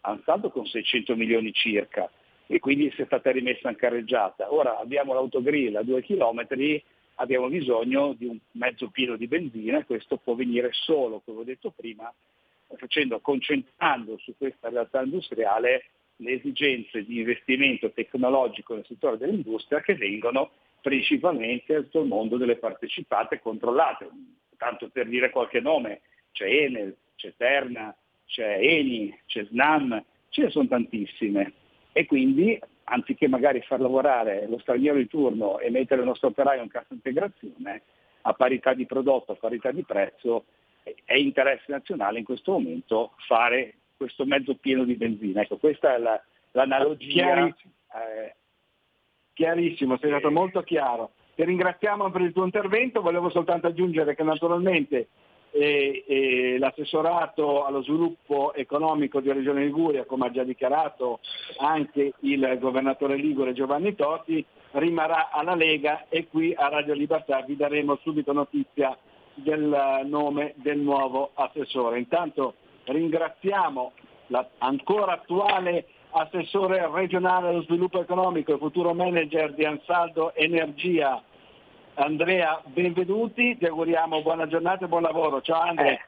[0.00, 2.10] Ansaldo con 600 milioni circa
[2.46, 4.52] e quindi si è stata rimessa in carreggiata.
[4.52, 6.82] Ora abbiamo l'autogrill a due chilometri,
[7.16, 11.44] abbiamo bisogno di un mezzo pieno di benzina e questo può venire solo, come ho
[11.44, 12.12] detto prima,
[12.76, 15.84] facendo, concentrando su questa realtà industriale
[16.16, 20.50] le esigenze di investimento tecnologico nel settore dell'industria che vengono
[20.80, 24.08] principalmente da tutto il mondo delle partecipate controllate.
[24.56, 26.00] Tanto per dire qualche nome,
[26.32, 27.94] c'è Enel, c'è Terna,
[28.26, 31.52] c'è Eni, c'è Snam, ce ne sono tantissime.
[31.92, 32.58] E quindi,
[32.88, 36.94] anziché magari far lavorare lo straniero di turno e mettere il nostro operaio in cassa
[36.94, 37.82] integrazione,
[38.22, 40.44] a parità di prodotto, a parità di prezzo,
[41.04, 45.42] è interesse nazionale in questo momento fare questo mezzo pieno di benzina.
[45.42, 46.20] Ecco, questa è la,
[46.52, 47.24] l'analogia.
[47.24, 48.34] Chiarissimo, eh,
[49.32, 51.12] chiarissimo sei stato molto chiaro.
[51.34, 55.08] Ti ringraziamo per il tuo intervento, volevo soltanto aggiungere che naturalmente
[55.50, 61.20] eh, eh, l'assessorato allo sviluppo economico di Regione Liguria, come ha già dichiarato
[61.58, 67.56] anche il governatore Ligure Giovanni Totti, rimarrà alla Lega e qui a Radio Libertà vi
[67.56, 68.96] daremo subito notizia
[69.34, 71.98] del nome del nuovo assessore.
[71.98, 73.92] Intanto ringraziamo
[74.28, 81.22] l'ancora attuale assessore regionale allo sviluppo economico e futuro manager di Ansaldo Energia,
[81.96, 83.56] Andrea Benvenuti.
[83.56, 85.40] Ti auguriamo buona giornata e buon lavoro.
[85.40, 85.98] Ciao Andrea.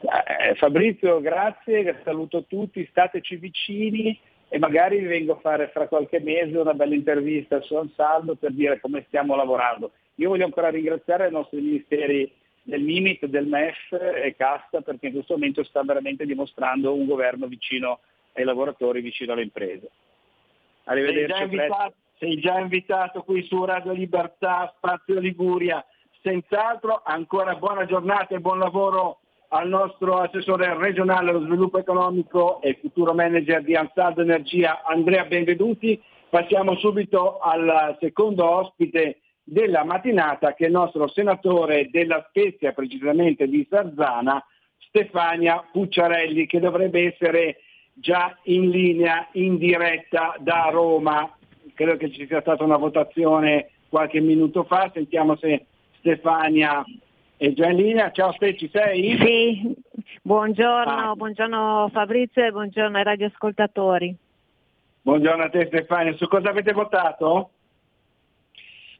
[0.00, 4.18] Eh, eh, Fabrizio, grazie, saluto tutti, stateci vicini
[4.48, 8.52] e magari vi vengo a fare fra qualche mese una bella intervista su Ansaldo per
[8.52, 9.92] dire come stiamo lavorando.
[10.16, 12.30] Io voglio ancora ringraziare i nostri ministeri
[12.62, 17.46] del MIMIT, del MEF e Casta perché in questo momento sta veramente dimostrando un governo
[17.46, 18.00] vicino
[18.32, 19.90] ai lavoratori, vicino alle imprese.
[20.84, 22.04] Arrivederci.
[22.18, 25.84] Sei già, invitato, qui su Radio Libertà, Spazio Liguria.
[26.22, 32.78] Senz'altro ancora buona giornata e buon lavoro al nostro assessore regionale allo sviluppo economico e
[32.80, 36.02] futuro manager di Ansaldo Energia Andrea Benveduti.
[36.30, 43.46] Passiamo subito al secondo ospite della mattinata che è il nostro senatore della Spezia, precisamente
[43.46, 44.42] di Sarzana,
[44.88, 47.58] Stefania Pucciarelli, che dovrebbe essere
[47.92, 51.35] già in linea, in diretta da Roma.
[51.76, 55.66] Credo che ci sia stata una votazione qualche minuto fa, sentiamo se
[55.98, 56.82] Stefania
[57.36, 58.10] è già in linea.
[58.12, 59.14] Ciao Ste, ci sei?
[59.18, 59.74] Sì,
[60.22, 61.14] buongiorno, ah.
[61.14, 64.16] buongiorno Fabrizio e buongiorno ai radioascoltatori.
[65.02, 67.50] Buongiorno a te Stefania, su cosa avete votato?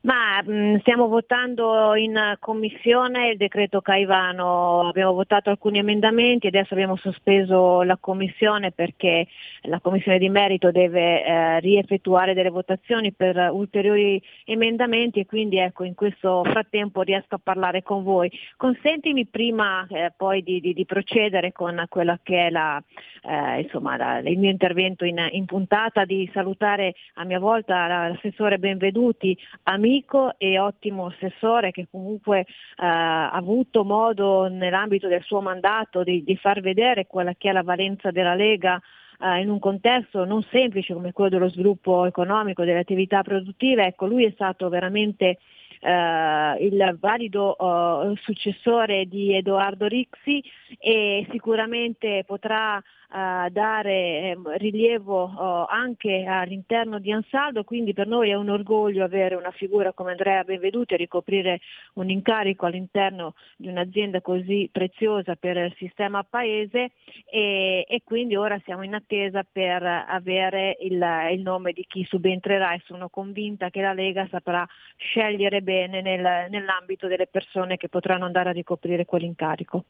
[0.07, 6.75] Ma mh, mm, stiamo votando in commissione il decreto Caivano, abbiamo votato alcuni emendamenti, adesso
[6.75, 9.27] abbiamo sospeso la commissione perché
[9.63, 15.83] la commissione di merito deve eh, rieffettuare delle votazioni per ulteriori emendamenti e quindi ecco
[15.83, 18.31] in questo frattempo riesco a parlare con voi.
[18.57, 22.81] Consentimi prima eh, poi di, di, di, procedere con quella che è la,
[23.25, 28.59] eh, insomma, la, il mio intervento in, in, puntata, di salutare a mia volta l'assessore
[28.59, 32.45] Benveduti, amici amico e ottimo assessore che comunque eh,
[32.77, 37.63] ha avuto modo nell'ambito del suo mandato di, di far vedere quella che è la
[37.63, 38.81] valenza della Lega
[39.19, 44.05] Uh, in un contesto non semplice come quello dello sviluppo economico, delle attività produttive, ecco,
[44.05, 45.39] lui è stato veramente
[45.81, 50.45] uh, il valido uh, successore di Edoardo Rixi
[50.79, 52.79] e sicuramente potrà
[53.11, 59.05] uh, dare eh, rilievo uh, anche all'interno di Ansaldo, quindi per noi è un orgoglio
[59.05, 61.61] avere una figura come Andrea Benveduti e ricoprire
[61.95, 66.93] un incarico all'interno di un'azienda così preziosa per il sistema paese
[67.31, 71.03] e, e quindi ora siamo in attesa per avere il,
[71.33, 76.51] il, nome di chi subentrerà e sono convinta che la Lega saprà scegliere bene nel,
[76.51, 79.85] nell'ambito delle persone che potranno andare a ricoprire quell'incarico.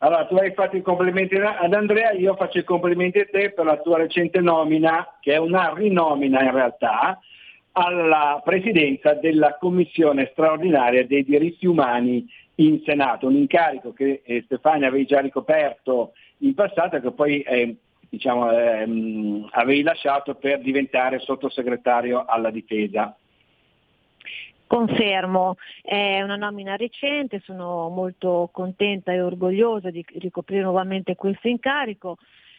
[0.00, 3.64] Allora, tu hai fatto i complimenti ad Andrea, io faccio i complimenti a te per
[3.64, 7.18] la tua recente nomina, che è una rinomina in realtà,
[7.72, 12.24] alla presidenza della Commissione straordinaria dei diritti umani
[12.56, 17.40] in Senato, un incarico che eh, Stefania avevi già ricoperto in passato e che poi
[17.40, 17.76] eh,
[18.08, 23.16] diciamo, ehm, avevi lasciato per diventare sottosegretario alla difesa.
[24.68, 32.18] Confermo, è una nomina recente, sono molto contenta e orgogliosa di ricoprire nuovamente questo incarico.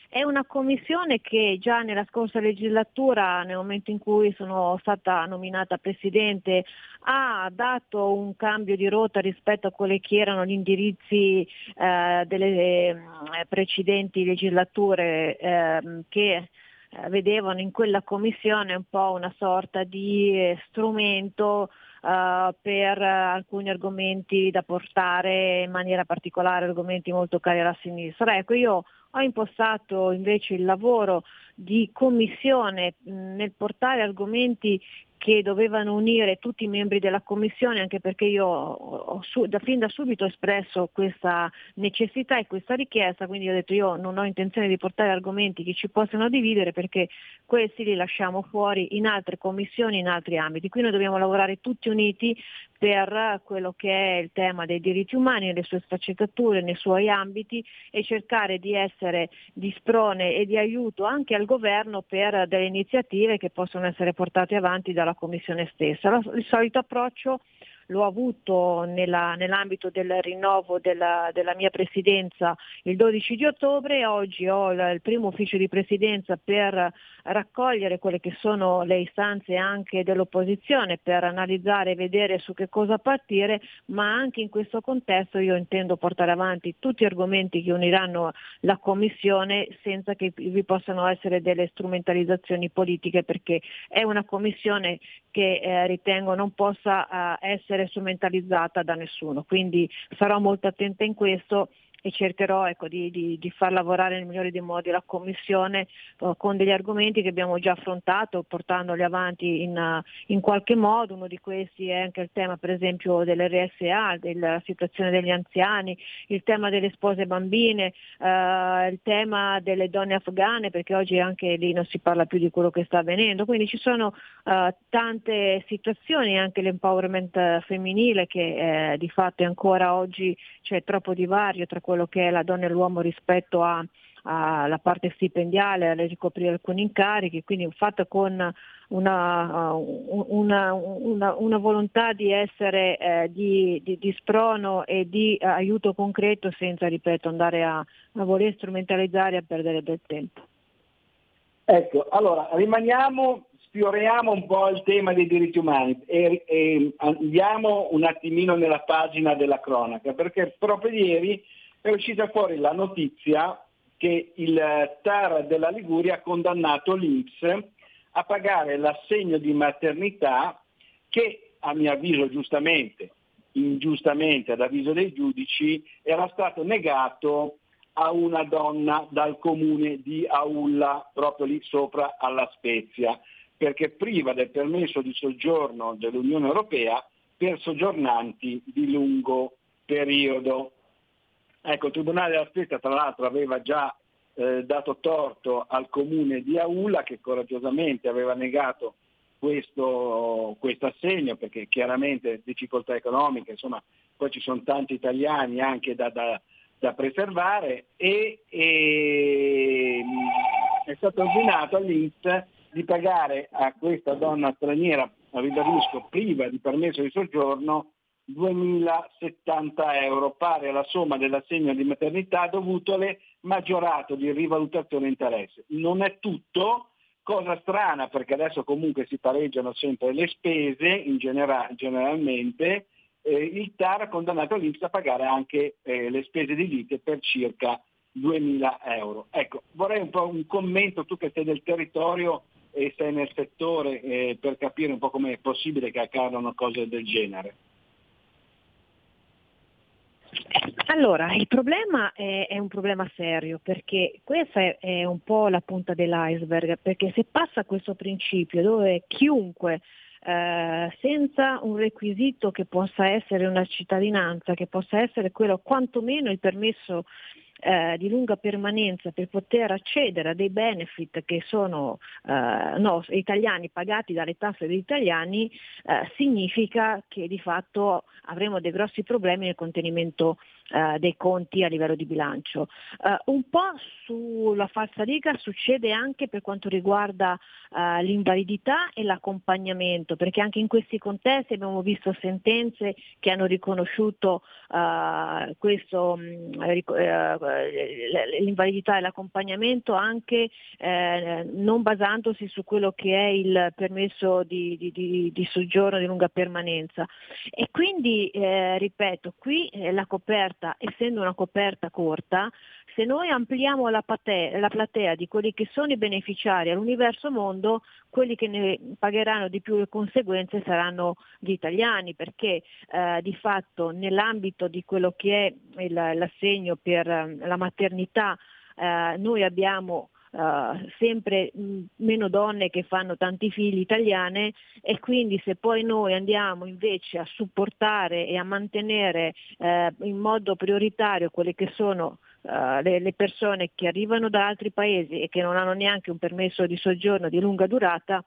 [0.09, 5.77] È una commissione che già nella scorsa legislatura, nel momento in cui sono stata nominata
[5.77, 6.65] Presidente,
[7.01, 12.89] ha dato un cambio di rotta rispetto a quelli che erano gli indirizzi eh, delle
[12.89, 12.97] eh,
[13.47, 16.49] precedenti legislature eh, che
[17.09, 21.69] vedevano in quella commissione un po' una sorta di eh, strumento
[22.01, 28.37] uh, per alcuni argomenti da portare in maniera particolare, argomenti molto cari alla sinistra.
[28.37, 31.23] Ecco, io ho impostato invece il lavoro
[31.55, 34.79] di commissione nel portare argomenti
[35.19, 39.77] che dovevano unire tutti i membri della Commissione, anche perché io ho su, da fin
[39.77, 44.69] da subito espresso questa necessità e questa richiesta, quindi ho detto io non ho intenzione
[44.69, 47.09] di portare argomenti che ci possano dividere perché
[47.45, 50.69] questi li lasciamo fuori in altre commissioni, in altri ambiti.
[50.69, 52.35] Qui noi dobbiamo lavorare tutti uniti
[52.79, 57.63] per quello che è il tema dei diritti umani, nelle sue sfaccettature, nei suoi ambiti
[57.91, 63.37] e cercare di essere di sprone e di aiuto anche al governo per delle iniziative
[63.37, 66.19] che possono essere portate avanti dalla Commissione stessa.
[66.35, 67.39] Il solito approccio
[67.89, 74.47] l'ho avuto nella, nell'ambito del rinnovo della, della, mia presidenza il 12 di ottobre, oggi
[74.47, 76.91] ho il, il primo ufficio di presidenza per
[77.23, 82.97] raccogliere quelle che sono le istanze anche dell'opposizione per analizzare e vedere su che cosa
[82.97, 88.31] partire, ma anche in questo contesto io intendo portare avanti tutti gli argomenti che uniranno
[88.61, 94.99] la Commissione senza che vi possano essere delle strumentalizzazioni politiche perché è una Commissione
[95.31, 99.43] che eh, ritengo non possa eh, essere strumentalizzata da nessuno.
[99.43, 101.69] Quindi sarò molto attenta in questo
[102.01, 105.87] e cercherò ecco, di, di, di, far lavorare nel migliore dei modi la Commissione
[106.19, 111.15] uh, con degli argomenti che abbiamo già affrontato, portandoli avanti in, uh, in, qualche modo.
[111.15, 115.97] Uno di questi è anche il tema per esempio dell'RSA, della situazione degli anziani,
[116.27, 121.73] il tema delle spose bambine, uh, il tema delle donne afghane, perché oggi anche lì
[121.73, 123.45] non si parla più di quello che sta avvenendo.
[123.45, 124.13] Quindi ci sono
[124.89, 131.81] tante situazioni, anche l'empowerment femminile che eh, di fatto ancora oggi c'è troppo divario tra
[131.89, 133.83] quello che è la donna e l'uomo rispetto a,
[134.21, 138.53] alla parte stipendiale, a ricoprire alcuni incarichi, quindi fatto con
[138.89, 145.47] una, una, una, una, volontà di essere eh, di, di, di, sprono e di eh,
[145.47, 150.41] aiuto concreto senza, ripeto, andare a, a voler strumentalizzare e a perdere del tempo.
[151.65, 158.03] Ecco, allora rimaniamo, sfioriamo un po' il tema dei diritti umani e, e andiamo un
[158.03, 161.43] attimino nella pagina della cronaca, perché proprio ieri
[161.81, 163.61] è uscita fuori la notizia
[163.97, 167.41] che il TAR della Liguria ha condannato l'Inps
[168.11, 170.61] a pagare l'assegno di maternità
[171.09, 173.11] che a mio avviso giustamente,
[173.53, 177.57] ingiustamente ad avviso dei giudici, era stato negato
[177.93, 183.19] a una donna dal comune di Aulla, proprio lì sopra alla Spezia,
[183.57, 190.71] perché priva del permesso di soggiorno dell'Unione Europea per soggiornanti di lungo periodo.
[191.61, 193.93] Ecco, il Tribunale della Spezia tra l'altro aveva già
[194.35, 198.95] eh, dato torto al comune di Aulla che coraggiosamente aveva negato
[199.37, 203.81] questo, questo, assegno perché chiaramente difficoltà economiche, insomma
[204.15, 206.39] poi ci sono tanti italiani anche da, da,
[206.77, 210.03] da preservare e, e,
[210.85, 217.09] è stato ordinato all'Inps di pagare a questa donna straniera, ribadisco, priva di permesso di
[217.09, 217.91] soggiorno
[218.35, 225.65] 2.070 euro, pari alla somma dell'assegno di maternità dovutole maggiorato di rivalutazione interesse.
[225.67, 226.89] Non è tutto,
[227.23, 232.87] cosa strana perché adesso comunque si pareggiano sempre le spese in genera- generalmente,
[233.21, 237.19] eh, il TAR ha condannato l'Inps a pagare anche eh, le spese di lite per
[237.19, 237.79] circa
[238.13, 239.27] 2.000 euro.
[239.29, 244.01] Ecco, vorrei un po' un commento, tu che sei del territorio e sei nel settore,
[244.01, 247.55] eh, per capire un po' come è possibile che accadano cose del genere.
[250.87, 255.61] Allora, il problema è, è, un problema serio perché questa è, è, un po' la
[255.61, 259.81] punta dell'iceberg, perché se passa questo principio dove chiunque
[260.21, 266.39] eh, senza un requisito che possa essere una cittadinanza, che possa essere quello quantomeno il
[266.39, 267.05] permesso
[267.59, 273.69] eh, di lunga permanenza per poter accedere a dei benefit che sono eh, no, italiani
[273.69, 275.51] pagati dalle tasse degli italiani,
[275.83, 280.37] eh, significa che di fatto avremo dei grossi problemi nel contenimento
[280.71, 282.67] eh, dei conti a livello di bilancio.
[283.03, 283.73] Eh, un po'
[284.05, 287.39] sulla falsa riga succede anche per quanto riguarda
[287.75, 294.43] eh, l'invalidità e l'accompagnamento, perché anche in questi contesti abbiamo visto sentenze che hanno riconosciuto
[294.71, 296.83] eh, questo, mm, eh,
[298.41, 305.31] l'invalidità e l'accompagnamento anche non basandosi su quello che è il permesso di, di, di,
[305.33, 307.05] di soggiorno di lunga permanenza.
[307.49, 312.51] E quindi, ripeto, qui la coperta coperta, essendo una coperta corta,
[312.95, 317.81] se noi ampliamo la, platea, la platea di quelli che sono i beneficiari all'universo mondo,
[318.09, 322.61] quelli che ne pagheranno di più le conseguenze saranno gli italiani, perché
[322.91, 328.37] eh, di fatto nell'ambito di quello che è il, l'assegno per eh, la maternità
[328.75, 335.41] eh, noi abbiamo Uh, sempre mh, meno donne che fanno tanti figli italiane e quindi
[335.43, 341.55] se poi noi andiamo invece a supportare e a mantenere uh, in modo prioritario quelle
[341.55, 345.73] che sono uh, le, le persone che arrivano da altri paesi e che non hanno
[345.73, 348.23] neanche un permesso di soggiorno di lunga durata,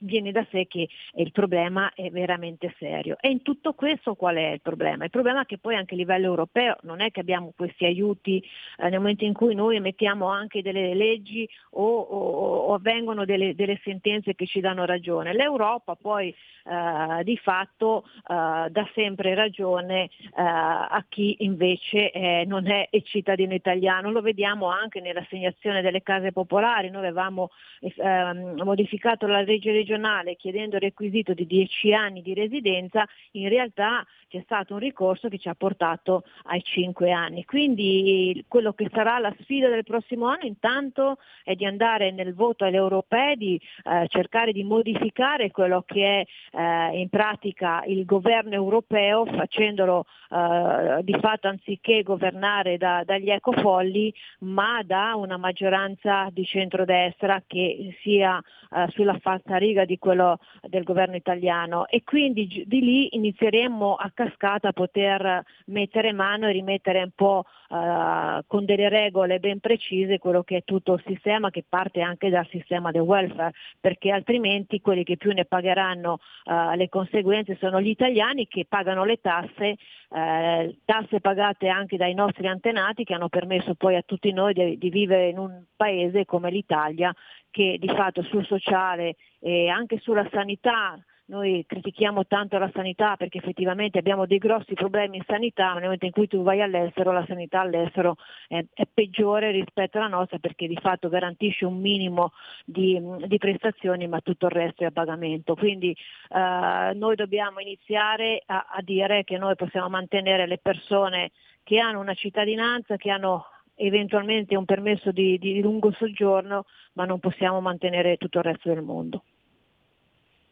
[0.00, 3.16] viene da sé che il problema è veramente serio.
[3.20, 5.04] E in tutto questo qual è il problema?
[5.04, 8.42] Il problema è che poi anche a livello europeo non è che abbiamo questi aiuti
[8.78, 13.54] eh, nel momento in cui noi emettiamo anche delle leggi o, o, o avvengono delle,
[13.54, 15.32] delle, sentenze che ci danno ragione.
[15.32, 16.34] L'Europa poi
[16.64, 23.54] eh, di fatto eh, dà sempre ragione eh, a chi invece eh, non è cittadino
[23.54, 24.10] italiano.
[24.10, 26.90] Lo vediamo anche nell'assegnazione delle case popolari.
[26.90, 27.50] Noi avevamo
[27.80, 33.48] ehm, modificato la legge regionale regionale chiedendo il requisito di 10 anni di residenza, in
[33.48, 37.44] realtà c'è stato un ricorso che ci ha portato ai 5 anni.
[37.44, 42.64] Quindi quello che sarà la sfida del prossimo anno intanto è di andare nel voto
[42.64, 48.54] alle europee, di eh, cercare di modificare quello che è eh, in pratica il governo
[48.54, 56.44] europeo, facendolo eh, di fatto anziché governare da, dagli ecofolli, ma da una maggioranza di
[56.44, 60.38] centrodestra che sia eh, sulla falsa riga lunga di quello
[60.68, 61.86] del governo italiano.
[61.86, 67.44] E quindi di lì inizieremmo a cascata a poter mettere mano e rimettere un po'
[67.68, 72.30] uh, con delle regole ben precise quello che è tutto il sistema che parte anche
[72.30, 77.80] dal sistema del welfare perché altrimenti quelli che più ne pagheranno uh, le conseguenze sono
[77.80, 79.76] gli italiani che pagano le tasse,
[80.08, 84.78] uh, tasse pagate anche dai nostri antenati che hanno permesso poi a tutti noi di,
[84.78, 87.14] di vivere in un paese come l'Italia
[87.50, 90.98] che di fatto sul sociale e anche sulla sanità
[91.30, 95.82] noi critichiamo tanto la sanità perché effettivamente abbiamo dei grossi problemi in sanità, ma nel
[95.84, 98.16] momento in cui tu vai all'estero la sanità all'estero
[98.48, 102.32] è, è peggiore rispetto alla nostra perché di fatto garantisce un minimo
[102.64, 105.54] di, di prestazioni ma tutto il resto è a pagamento.
[105.54, 105.96] Quindi
[106.30, 111.30] eh, noi dobbiamo iniziare a, a dire che noi possiamo mantenere le persone
[111.62, 113.46] che hanno una cittadinanza, che hanno
[113.76, 118.82] eventualmente un permesso di, di lungo soggiorno, ma non possiamo mantenere tutto il resto del
[118.82, 119.22] mondo.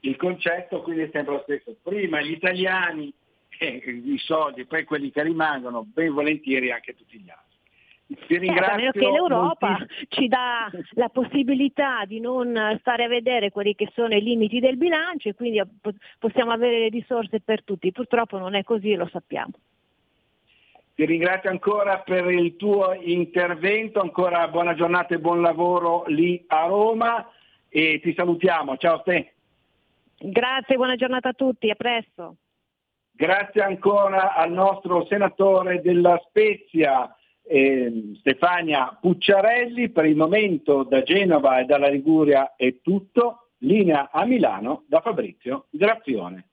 [0.08, 1.76] Il concetto quindi è sempre lo stesso.
[1.82, 3.12] Prima gli italiani,
[3.58, 7.46] eh, i soldi, poi quelli che rimangono, ben volentieri anche tutti gli altri.
[8.26, 8.62] Ti ringrazio.
[8.62, 10.06] Certo, a meno che l'Europa molti...
[10.08, 14.78] ci dà la possibilità di non stare a vedere quelli che sono i limiti del
[14.78, 15.60] bilancio e quindi
[16.18, 17.92] possiamo avere le risorse per tutti.
[17.92, 19.52] Purtroppo non è così, lo sappiamo.
[20.94, 26.64] Ti ringrazio ancora per il tuo intervento, ancora buona giornata e buon lavoro lì a
[26.64, 27.30] Roma
[27.68, 28.78] e ti salutiamo.
[28.78, 29.32] Ciao a te.
[30.18, 32.36] Grazie, buona giornata a tutti, a presto.
[33.12, 39.90] Grazie ancora al nostro senatore della Spezia, eh, Stefania Pucciarelli.
[39.90, 43.50] Per il momento da Genova e dalla Liguria è tutto.
[43.62, 46.48] Linea a Milano da Fabrizio Grazione.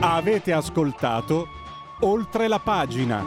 [0.00, 1.46] Avete ascoltato
[2.02, 3.22] oltre la pagina.